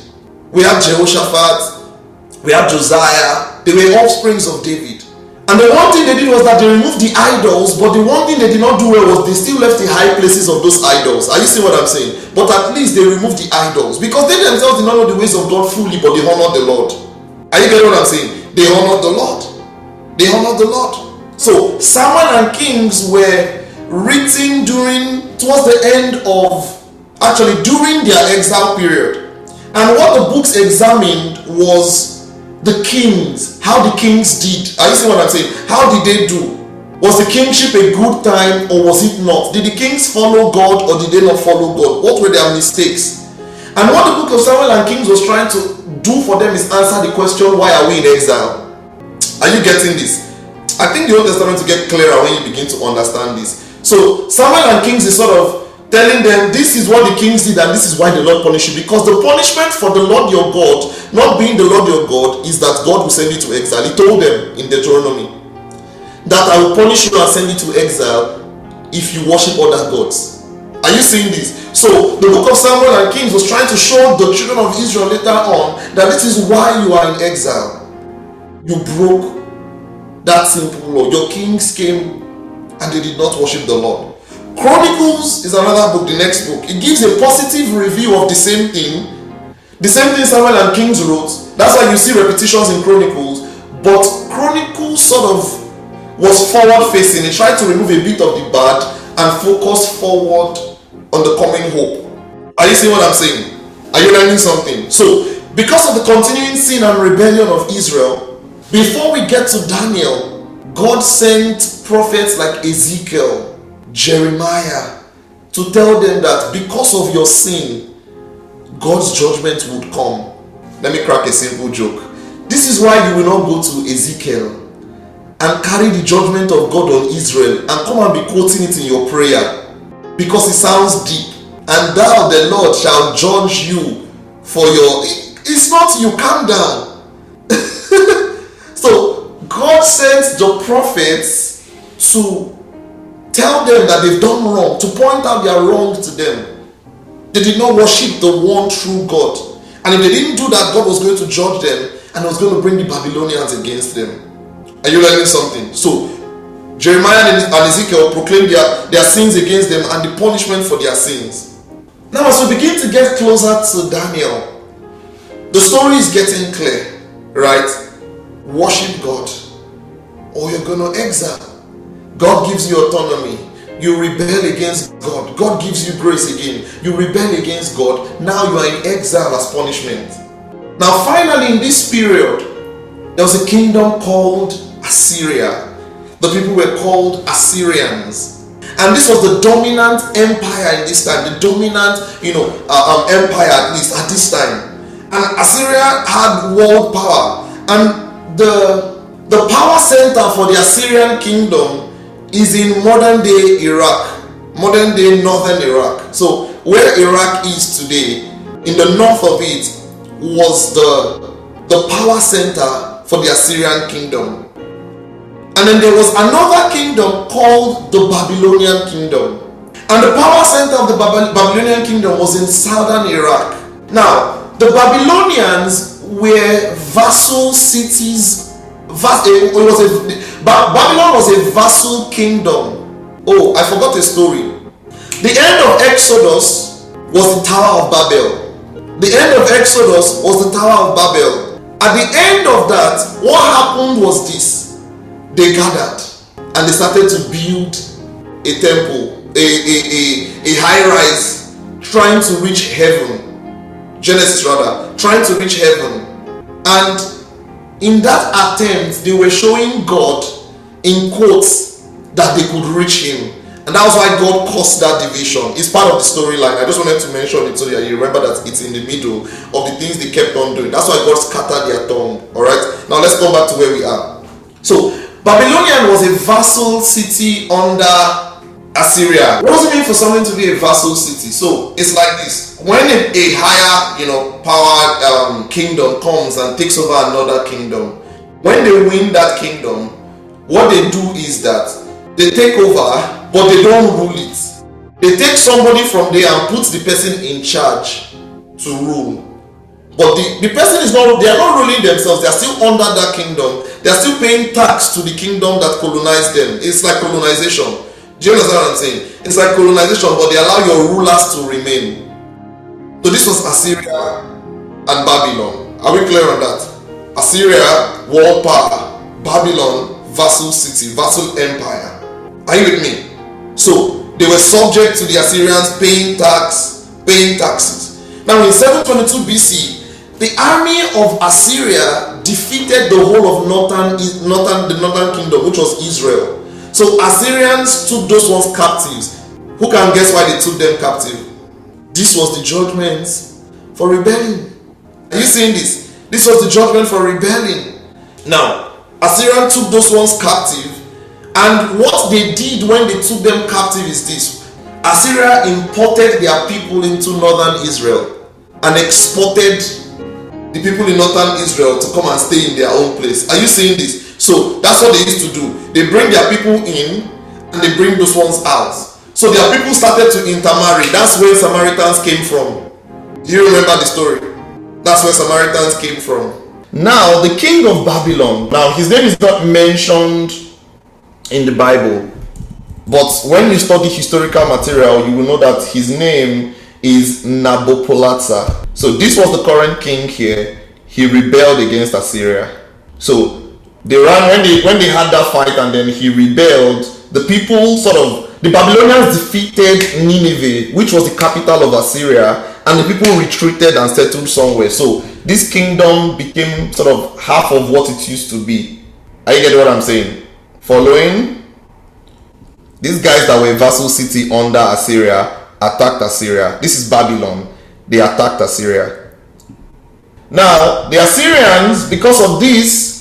[0.51, 5.02] We have Jehoshaphat, we have Josiah, they were offsprings of David.
[5.43, 8.25] And the one thing they did was that they removed the idols, but the one
[8.25, 10.79] thing they did not do well was they still left the high places of those
[10.79, 11.27] idols.
[11.27, 12.31] Are you seeing what I'm saying?
[12.31, 15.35] But at least they removed the idols because they themselves did not know the ways
[15.35, 16.95] of God fully, but they honored the Lord.
[17.51, 18.55] Are you getting what I'm saying?
[18.55, 19.41] They honored the Lord.
[20.15, 20.93] They honored the Lord.
[21.35, 26.71] So Samuel and Kings were written during towards the end of
[27.21, 29.23] actually during their exile period
[29.75, 32.12] and what the books examined was
[32.64, 36.28] the kings how the kings did are you see what i'm saying how did they
[36.28, 36.64] do
[37.03, 39.51] Was the kingship a good time or was it not?
[39.51, 42.01] Did the kings follow God or did they not follow God?
[42.01, 43.28] What were their mistakes?
[43.76, 46.72] And what the book of Samuel and Kings was trying to do for them is
[46.72, 48.72] answer the question, why are we in exile?
[49.43, 50.32] Are you getting this?
[50.80, 53.68] I think the Old Testament to get clearer when you begin to understand this.
[53.84, 55.62] So Samuel and Kings is sort of
[55.93, 58.73] telling them this is what the kings did and this is why the Lord punished
[58.73, 58.81] you.
[58.81, 62.59] Because the punishment for the Lord your God, not being the Lord your God, is
[62.65, 63.85] that God will send you to exile.
[63.85, 65.29] He told them in Deuteronomy
[66.25, 68.41] that I will punish you and send you to exile
[68.89, 70.41] if you worship other gods.
[70.81, 71.61] Are you seeing this?
[71.77, 75.13] So the book of Samuel and Kings was trying to show the children of Israel
[75.13, 77.85] later on that this is why you are in exile.
[78.65, 79.45] You broke
[80.25, 81.11] that simple law.
[81.11, 82.21] Your kings came
[82.81, 84.12] and they did not worship the Lord.
[84.57, 86.63] Chronicles is another book, the next book.
[86.69, 89.09] It gives a positive review of the same thing.
[89.79, 91.27] The same thing Samuel and Kings wrote.
[91.57, 93.41] That's why you see repetitions in Chronicles.
[93.83, 97.25] But Chronicles sort of was forward facing.
[97.25, 98.79] It tried to remove a bit of the bad
[99.17, 100.57] and focus forward
[101.11, 102.53] on the coming hope.
[102.57, 103.59] Are you seeing what I'm saying?
[103.93, 104.89] Are you learning something?
[104.89, 108.41] So, because of the continuing sin and rebellion of Israel,
[108.71, 113.52] before we get to Daniel, God sent prophets like Ezekiel,
[113.93, 114.99] Jeremiah
[115.53, 117.95] to tell them that because of your sin,
[118.79, 120.33] God's judgment would come.
[120.81, 122.03] Let me crack a simple joke.
[122.49, 124.59] This is why you will not go to Ezekiel
[125.39, 128.87] and carry the judgment of God on Israel and come and be quoting it in
[128.87, 129.75] your prayer
[130.17, 131.33] because it sounds deep.
[131.65, 134.07] And thou, the Lord, shall judge you
[134.41, 135.03] for your.
[135.45, 137.03] It's not you, calm down.
[138.75, 141.71] so God sends the prophets
[142.11, 142.62] to
[143.34, 146.69] Tell them that they've done wrong, to point out their wrong to them.
[147.34, 149.38] They did not worship the one true God.
[149.84, 152.53] And if they didn't do that, God was going to judge them and was going
[152.53, 154.21] to bring the Babylonians against them.
[154.84, 155.73] Are you learning something?
[155.73, 156.07] So,
[156.77, 161.59] Jeremiah and Ezekiel proclaimed their, their sins against them and the punishment for their sins.
[162.11, 164.53] Now, as we begin to get closer to Daniel,
[165.51, 167.01] the story is getting clear,
[167.34, 167.65] right?
[168.45, 169.29] Worship God,
[170.36, 171.52] or you're going to exile.
[172.18, 173.38] God gives you autonomy.
[173.82, 175.36] You rebel against God.
[175.38, 176.66] God gives you grace again.
[176.84, 178.22] You rebel against God.
[178.22, 180.09] Now you are in exile as punishment.
[180.80, 182.39] Now, finally, in this period,
[183.16, 184.53] there was a kingdom called
[184.84, 185.76] Assyria.
[186.20, 188.47] The people were called Assyrians.
[188.80, 193.24] And this was the dominant empire in this time, the dominant, you know, uh, um,
[193.24, 194.82] empire at least at this time.
[195.11, 197.45] And Assyria had world power.
[197.70, 201.92] And the, the power center for the Assyrian kingdom
[202.34, 204.25] is in modern day Iraq,
[204.57, 206.13] modern day northern Iraq.
[206.13, 208.25] So, where Iraq is today,
[208.65, 209.69] in the north of it,
[210.19, 211.31] was the,
[211.67, 214.49] the power center for the Assyrian kingdom.
[215.55, 219.39] And then there was another kingdom called the Babylonian kingdom.
[219.89, 223.91] And the power center of the Babylonian kingdom was in southern Iraq.
[223.91, 228.52] Now, the Babylonians were vassal cities.
[228.93, 233.21] Eh, it was a Babylon was a vassal kingdom.
[233.25, 234.53] Oh, I forgot a story.
[235.21, 238.99] The end of Exodus was the Tower of Babel.
[238.99, 241.53] The end of Exodus was the Tower of Babel.
[241.81, 244.81] At the end of that, what happened was this
[245.35, 246.01] they gathered
[246.37, 247.75] and they started to build
[248.45, 250.03] a temple, a, a, a,
[250.45, 253.99] a high rise, trying to reach heaven.
[254.01, 256.05] Genesis, rather, trying to reach heaven.
[256.65, 257.12] And
[257.82, 260.24] in that attempt, they were showing God
[260.84, 263.34] in quotes that they could reach Him.
[263.65, 265.55] And that was why God caused that division.
[265.55, 266.59] It's part of the storyline.
[266.59, 269.24] I just wanted to mention it so that you remember that it's in the middle
[269.24, 270.69] of the things they kept on doing.
[270.69, 272.19] That's why God scattered their tongue.
[272.36, 272.59] Alright?
[272.91, 274.19] Now let's go back to where we are.
[274.61, 274.91] So,
[275.24, 278.32] Babylonian was a vassal city under
[278.76, 279.41] Assyria.
[279.41, 281.32] What does it mean for something to be a vassal city?
[281.32, 286.57] So, it's like this when a, a higher, you know, power um, kingdom comes and
[286.57, 287.99] takes over another kingdom,
[288.41, 289.89] when they win that kingdom,
[290.47, 291.67] what they do is that
[292.15, 292.88] they take over,
[293.32, 294.36] but they don't rule it.
[295.01, 298.11] They take somebody from there and put the person in charge
[298.63, 299.30] to rule.
[299.97, 302.88] But the, the person is not, they are not ruling themselves, they are still under
[302.95, 303.67] that kingdom.
[303.84, 306.59] They are still paying tax to the kingdom that colonized them.
[306.63, 307.91] It's like colonization.
[308.24, 309.19] Do you understand what I'm saying?
[309.28, 312.07] It's like colonization, but they allow your rulers to remain.
[313.03, 315.76] So this was Assyria and Babylon.
[315.84, 316.63] Are we clear on that?
[317.19, 319.03] Assyria, world power.
[319.28, 321.99] Babylon, vassal city, vassal empire.
[322.47, 323.11] Are you with me?
[323.57, 328.24] So they were subject to the Assyrians paying tax, paying taxes.
[328.26, 334.80] Now in 722 BC, the army of Assyria defeated the whole of northern, northern the
[334.80, 336.39] northern kingdom, which was Israel.
[336.74, 339.21] So Assyrians took those ones captives.
[339.59, 341.21] Who can guess why they took them captive?
[341.93, 343.07] This was the judgment
[343.78, 344.51] for rebelling.
[345.11, 345.95] Are you seeing this?
[346.09, 347.80] This was the judgment for rebelling.
[348.26, 350.71] Now, Assyrian took those ones captive,
[351.36, 354.51] and what they did when they took them captive is this
[354.84, 358.30] Assyria imported their people into northern Israel
[358.63, 359.61] and exported
[360.53, 363.30] the people in northern Israel to come and stay in their own place.
[363.30, 364.02] Are you seeing this?
[364.18, 365.53] So that's what they used to do.
[365.74, 367.09] They bring their people in
[367.53, 368.74] and they bring those ones out.
[369.14, 370.88] So their people started to intermarry.
[370.91, 372.72] That's where Samaritans came from.
[373.24, 374.20] Do you remember the story?
[374.84, 376.41] That's where Samaritans came from.
[376.72, 380.32] Now, the king of Babylon, now his name is not mentioned
[381.30, 382.11] in the Bible,
[382.88, 388.68] but when you study historical material, you will know that his name is Nabopolassar.
[388.74, 390.59] So this was the current king here.
[390.86, 392.59] He rebelled against Assyria.
[392.99, 393.42] So
[393.86, 396.86] they ran when they when they had that fight and then he rebelled.
[397.11, 402.79] The people sort of the Babylonians defeated Nineveh, which was the capital of Assyria, and
[402.79, 404.69] the people retreated and settled somewhere.
[404.69, 408.84] So this kingdom became sort of half of what it used to be.
[409.25, 410.27] Are you getting what I'm saying?
[410.59, 411.43] Following?
[412.81, 416.59] These guys that were vassal city under Assyria attacked Assyria.
[416.61, 417.47] This is Babylon.
[417.88, 419.11] They attacked Assyria.
[420.29, 422.92] Now, the Assyrians, because of this,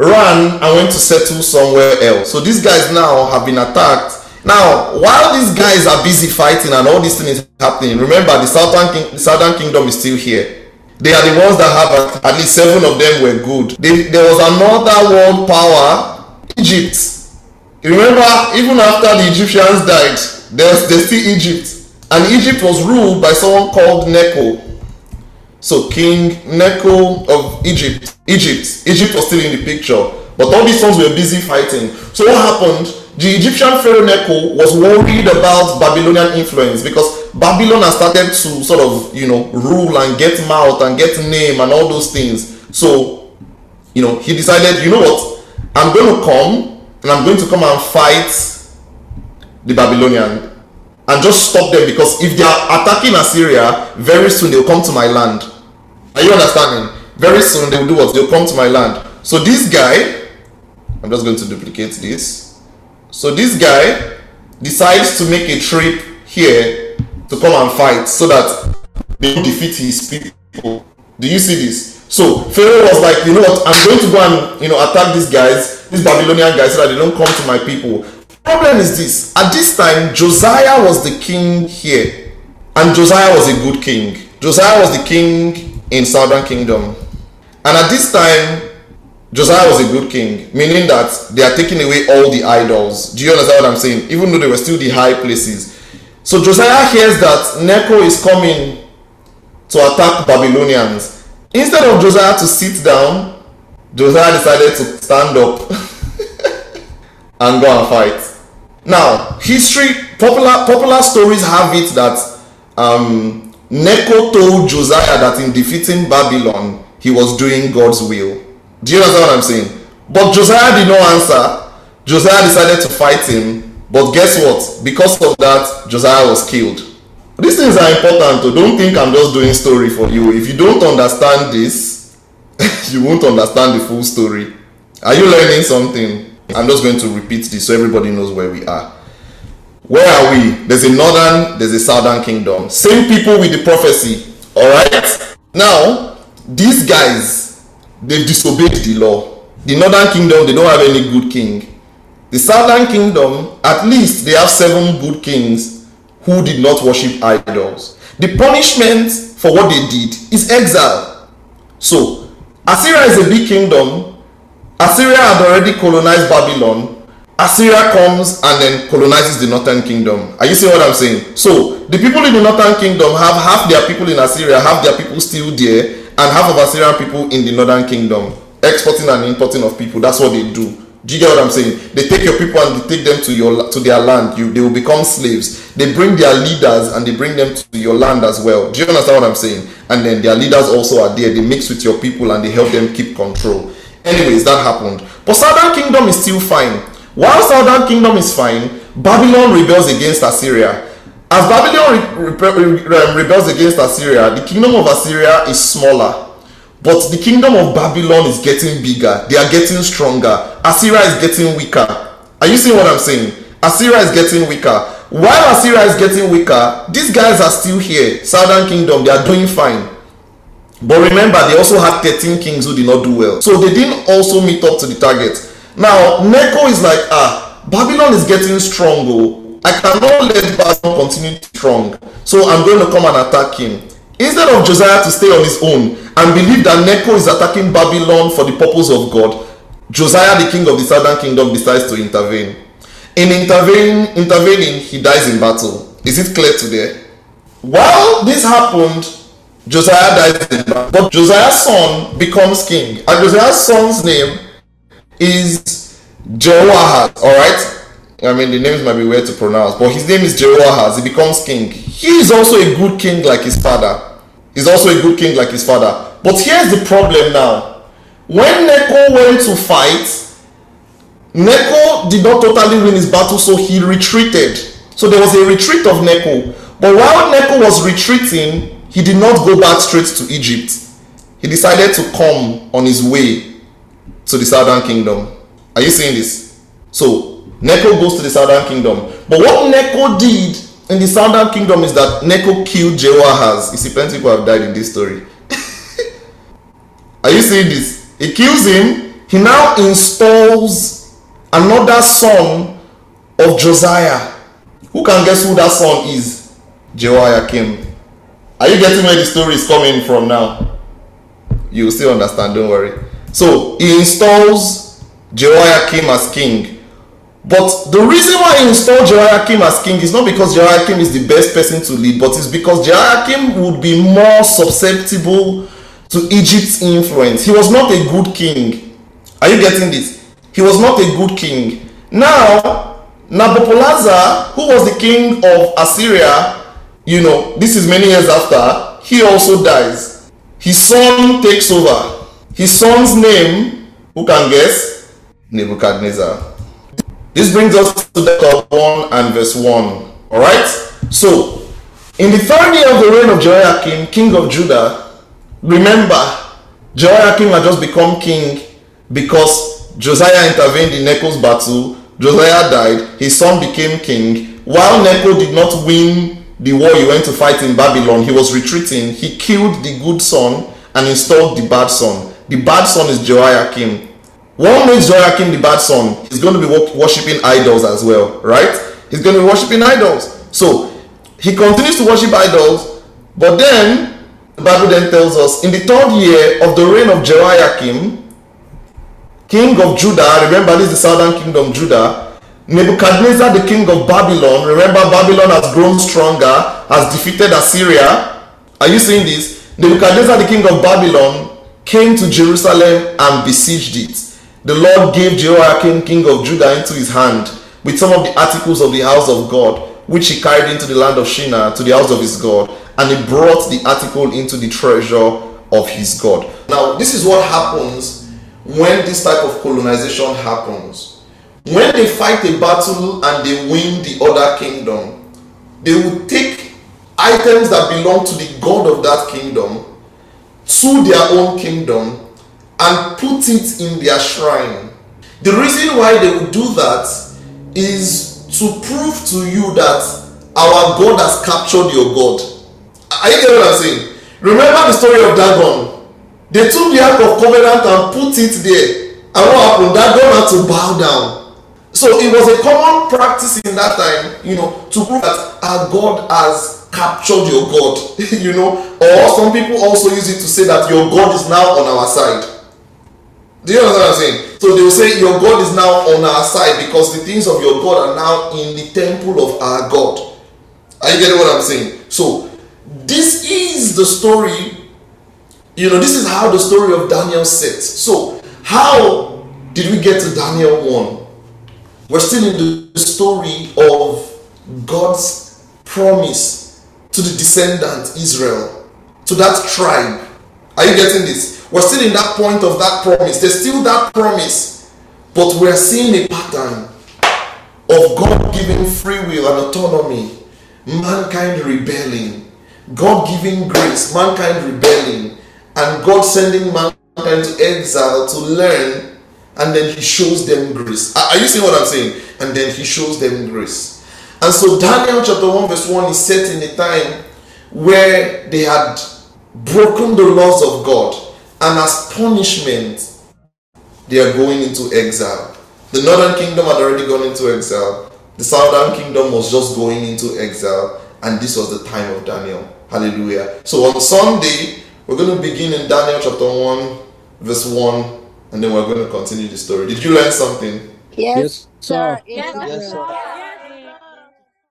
[0.00, 2.32] ran and went to settle somewhere else.
[2.32, 4.16] So these guys now have been attacked.
[4.44, 8.94] Now, while these guys are busy fighting and all these things happening, remember the southern,
[8.94, 10.72] king, the southern kingdom is still here.
[10.98, 13.76] They are the ones that have at least seven of them were good.
[13.76, 16.24] They, there was another world power,
[16.56, 16.96] Egypt.
[17.84, 18.24] Remember,
[18.56, 20.16] even after the Egyptians died,
[20.52, 21.76] there's, there's still Egypt.
[22.10, 24.69] And Egypt was ruled by someone called Necho.
[25.60, 30.10] So King Necho of Egypt, Egypt, Egypt was still in the picture.
[30.36, 31.90] But all these ones were busy fighting.
[32.14, 32.86] So what happened?
[33.18, 38.80] The Egyptian Pharaoh Necho was worried about Babylonian influence because Babylon has started to sort
[38.80, 42.56] of, you know, rule and get mouth and get name and all those things.
[42.74, 43.32] So,
[43.92, 45.44] you know, he decided, you know what?
[45.76, 48.30] I'm going to come and I'm going to come and fight
[49.66, 50.50] the Babylonian
[51.08, 54.92] and just stop them because if they are attacking Assyria, very soon they'll come to
[54.92, 55.42] my land.
[56.14, 56.96] Are you understanding?
[57.16, 58.14] Very soon they will do what?
[58.14, 59.06] They'll come to my land.
[59.22, 60.28] So this guy,
[61.02, 62.60] I'm just going to duplicate this.
[63.10, 64.18] So this guy
[64.62, 66.96] decides to make a trip here
[67.28, 68.76] to come and fight so that
[69.18, 70.84] they defeat his people.
[71.18, 72.04] Do you see this?
[72.08, 73.62] So Pharaoh was like, you know what?
[73.66, 76.92] I'm going to go and you know attack these guys, these Babylonian guys, so that
[76.92, 78.04] they don't come to my people.
[78.42, 82.32] Problem is this: at this time, Josiah was the king here,
[82.74, 84.16] and Josiah was a good king.
[84.40, 86.94] Josiah was the king in Southern Kingdom,
[87.64, 88.70] and at this time,
[89.32, 93.12] Josiah was a good king, meaning that they are taking away all the idols.
[93.12, 94.10] Do you understand what I'm saying?
[94.10, 95.78] Even though they were still the high places.
[96.24, 98.88] So Josiah hears that Necho is coming
[99.68, 101.28] to attack Babylonians.
[101.54, 103.42] Instead of Josiah to sit down,
[103.94, 105.70] Josiah decided to stand up
[107.40, 108.36] and go and fight.
[108.84, 112.40] Now, history, popular popular stories have it that
[112.76, 118.42] um, Necho told Josiah that in defeating Babylon, he was doing God's will.
[118.82, 119.86] Do you understand what I'm saying?
[120.08, 121.72] But Josiah did not answer.
[122.04, 123.82] Josiah decided to fight him.
[123.90, 124.84] But guess what?
[124.84, 126.78] Because of that, Josiah was killed.
[127.38, 128.42] These things are important.
[128.42, 130.32] So don't think I'm just doing story for you.
[130.32, 132.18] If you don't understand this,
[132.92, 134.52] you won't understand the full story.
[135.02, 136.36] Are you learning something?
[136.54, 138.92] I'm just going to repeat this so everybody knows where we are.
[139.90, 140.50] Where are we?
[140.68, 142.70] There's a northern, there's a southern kingdom.
[142.70, 144.32] Same people with the prophecy.
[144.54, 145.36] All right.
[145.52, 146.16] Now,
[146.46, 147.66] these guys,
[148.00, 149.42] they've disobeyed the law.
[149.66, 151.80] The northern kingdom, they don't have any good king.
[152.30, 155.88] The southern kingdom, at least they have seven good kings
[156.22, 157.98] who did not worship idols.
[158.20, 161.28] The punishment for what they did is exile.
[161.80, 162.30] So,
[162.64, 164.10] Assyria is a big kingdom
[164.80, 166.99] Assyria had already colonized Babylon.
[167.44, 170.36] Assyria comes and then colonizes the northern kingdom.
[170.38, 171.36] Are you seeing what I'm saying?
[171.36, 174.96] So the people in the northern kingdom have half their people in Assyria, half their
[174.96, 178.32] people still there, and half of Assyrian people in the northern kingdom.
[178.62, 180.00] Exporting and importing of people.
[180.00, 180.76] That's what they do.
[181.04, 181.80] Do you get what I'm saying?
[181.94, 184.36] They take your people and they take them to your to their land.
[184.36, 185.72] You they will become slaves.
[185.74, 188.70] They bring their leaders and they bring them to your land as well.
[188.70, 189.66] Do you understand what I'm saying?
[189.88, 191.32] And then their leaders also are there.
[191.32, 193.72] They mix with your people and they help them keep control.
[194.04, 195.02] Anyways, that happened.
[195.24, 196.82] But Southern Kingdom is still fine.
[197.20, 200.88] While Southern Kingdom is fine, Babylon rebels against Assyria.
[201.30, 206.28] As Babylon re- re- re- um, rebels against Assyria, the kingdom of Assyria is smaller.
[206.80, 209.26] But the kingdom of Babylon is getting bigger.
[209.28, 210.32] They are getting stronger.
[210.64, 211.84] Assyria is getting weaker.
[212.40, 213.34] Are you seeing what I'm saying?
[213.62, 214.78] Assyria is getting weaker.
[215.10, 218.24] While Assyria is getting weaker, these guys are still here.
[218.24, 219.90] Southern Kingdom, they are doing fine.
[220.80, 223.42] But remember, they also had 13 kings who did not do well.
[223.42, 225.36] So they didn't also meet up to the target.
[225.80, 229.08] Now, Necho is like, ah, Babylon is getting strong.
[229.08, 229.60] Oh.
[229.64, 231.98] I cannot let Babylon continue strong.
[232.24, 233.80] So I'm going to come and attack him.
[234.18, 238.30] Instead of Josiah to stay on his own and believe that Necho is attacking Babylon
[238.30, 239.48] for the purpose of God,
[239.90, 242.56] Josiah, the king of the southern kingdom, decides to intervene.
[243.16, 245.96] In intervening, intervening, he dies in battle.
[246.04, 247.08] Is it clear today?
[247.62, 249.08] While this happened,
[249.66, 254.49] Josiah dies in battle, but Josiah's son becomes king, and Josiah's son's name
[255.20, 256.00] is
[256.36, 257.12] Jehoahaz.
[257.22, 257.76] All right.
[258.22, 261.02] I mean, the names might be weird to pronounce, but his name is Jehoahaz.
[261.02, 261.70] He becomes king.
[261.70, 264.18] He is also a good king like his father.
[264.54, 266.16] He's also a good king like his father.
[266.22, 267.84] But here's the problem now.
[268.26, 270.06] When Necho went to fight,
[271.32, 274.56] Necho did not totally win his battle, so he retreated.
[274.96, 276.52] So there was a retreat of Necho.
[276.78, 280.72] But while Necho was retreating, he did not go back straight to Egypt.
[281.40, 283.49] He decided to come on his way
[284.30, 285.28] to the southern kingdom.
[285.74, 286.60] Are you seeing this?
[286.90, 289.12] So Necho goes to the southern kingdom.
[289.28, 290.56] But what Necho did
[290.88, 293.72] in the southern kingdom is that Necho killed Jehoahaz.
[293.72, 295.22] You see, plenty people have died in this story.
[297.24, 298.14] Are you seeing this?
[298.18, 299.14] He kills him.
[299.28, 301.20] He now installs
[301.52, 302.78] another son
[303.38, 304.32] of Josiah.
[304.92, 306.58] Who can guess who that son is?
[306.96, 307.86] Jehoiakim.
[308.58, 310.78] Are you getting where the story is coming from now?
[311.70, 313.09] You will still understand, don't worry.
[313.32, 315.04] So he installs
[315.34, 316.78] Jehoiakim as king.
[317.44, 321.26] But the reason why he installed Jehoiakim as king is not because Jehoiakim is the
[321.26, 325.68] best person to lead, but it's because Jehoiakim would be more susceptible
[326.10, 327.44] to Egypt's influence.
[327.44, 328.98] He was not a good king.
[329.40, 330.34] Are you getting this?
[330.52, 331.88] He was not a good king.
[332.10, 336.60] Now, Nabopolassar, who was the king of Assyria,
[337.06, 340.30] you know, this is many years after, he also dies.
[340.58, 342.19] His son takes over.
[342.60, 345.16] His son's name, who can guess?
[345.50, 346.52] Nebuchadnezzar.
[347.32, 350.12] This brings us to the 1 and verse 1.
[350.30, 350.66] Alright?
[351.08, 351.66] So,
[352.18, 355.10] in the third year of the reign of Jehoiakim, king of Judah,
[355.62, 356.20] remember,
[356.94, 358.60] Jehoiakim had just become king
[359.10, 361.96] because Josiah intervened in Necho's battle.
[362.18, 364.58] Josiah died, his son became king.
[364.66, 368.52] While Necho did not win the war he went to fight in Babylon, he was
[368.54, 369.14] retreating.
[369.14, 372.29] He killed the good son and installed the bad son.
[372.50, 374.08] The bad son is Jehoiakim.
[374.56, 376.26] What makes Jehoiakim the bad son?
[376.26, 376.66] He's going to be
[376.98, 378.74] worshipping idols as well, right?
[379.08, 380.44] He's going to be worshipping idols.
[380.50, 380.90] So
[381.38, 383.02] he continues to worship idols,
[383.36, 384.26] but then
[384.56, 388.18] the Bible then tells us in the third year of the reign of Jehoiakim,
[389.46, 392.36] king of Judah, remember this is the southern kingdom, Judah,
[392.66, 398.42] Nebuchadnezzar, the king of Babylon, remember Babylon has grown stronger, has defeated Assyria.
[398.80, 399.72] Are you seeing this?
[399.78, 401.59] Nebuchadnezzar, the king of Babylon,
[401.90, 404.38] came to Jerusalem and besieged it.
[404.64, 407.50] The Lord gave Jehoiakim, king of Judah, into his hand
[407.82, 410.94] with some of the articles of the house of God, which he carried into the
[410.94, 414.56] land of Shinar to the house of his God, and he brought the article into
[414.56, 416.48] the treasure of his God.
[416.68, 418.30] Now, this is what happens
[418.64, 421.24] when this type of colonization happens.
[421.64, 425.32] When they fight a battle and they win the other kingdom,
[425.82, 426.70] they will take
[427.18, 429.89] items that belong to the God of that kingdom
[430.70, 432.26] to their own kingdom
[432.78, 434.90] and put it in their shrine.
[435.42, 437.06] The reason why they would do that
[437.74, 440.02] is to prove to you that
[440.56, 442.40] our God has captured your God.
[443.22, 444.16] Are you getting what I'm saying?
[444.40, 446.06] Remember the story of Dagon.
[446.50, 449.10] They took the Ark of Covenant and put it there.
[449.34, 449.94] And what happened?
[449.94, 451.40] Dagon had to bow down.
[451.92, 455.90] So it was a common practice in that time, you know, to prove that our
[455.90, 458.78] God has captured your God, you know.
[459.00, 462.06] Or some people also use it to say that your God is now on our
[462.06, 462.60] side.
[463.64, 464.58] Do you understand what I'm saying?
[464.60, 467.60] So they will say your God is now on our side because the things of
[467.60, 470.38] your God are now in the temple of our God.
[471.02, 472.00] Are you getting what I'm saying?
[472.08, 472.50] So
[472.86, 474.76] this is the story.
[475.76, 477.86] You know, this is how the story of Daniel sets.
[477.86, 481.26] So how did we get to Daniel 1?
[482.08, 486.69] We're still in the story of God's promise
[487.12, 488.88] to the descendant Israel,
[489.26, 490.26] to that tribe.
[490.76, 491.66] Are you getting this?
[491.70, 493.40] We're still in that point of that promise.
[493.40, 494.94] There's still that promise,
[495.34, 496.88] but we're seeing a pattern
[497.88, 500.38] of God giving free will and autonomy,
[500.86, 502.50] mankind rebelling,
[502.94, 505.36] God giving grace, mankind rebelling,
[505.76, 509.18] and God sending mankind to exile to learn,
[509.56, 511.14] and then He shows them grace.
[511.16, 512.20] Are you seeing what I'm saying?
[512.40, 513.99] and then he shows them grace.
[514.42, 517.24] And so Daniel chapter 1 verse 1 is set in a time
[517.70, 518.98] where they had
[519.54, 521.14] broken the laws of God
[521.60, 523.18] and as punishment
[524.08, 525.56] they are going into exile.
[525.92, 528.10] The northern kingdom had already gone into exile.
[528.38, 532.66] The southern kingdom was just going into exile and this was the time of Daniel.
[532.88, 533.60] Hallelujah.
[533.64, 536.98] So on Sunday, we're going to begin in Daniel chapter 1
[537.42, 538.20] verse 1
[538.52, 539.86] and then we're going to continue the story.
[539.86, 540.88] Did you learn something?
[541.12, 542.20] Yes, sir.
[542.26, 542.66] Yes, sir.
[542.66, 543.39] Yes, sir.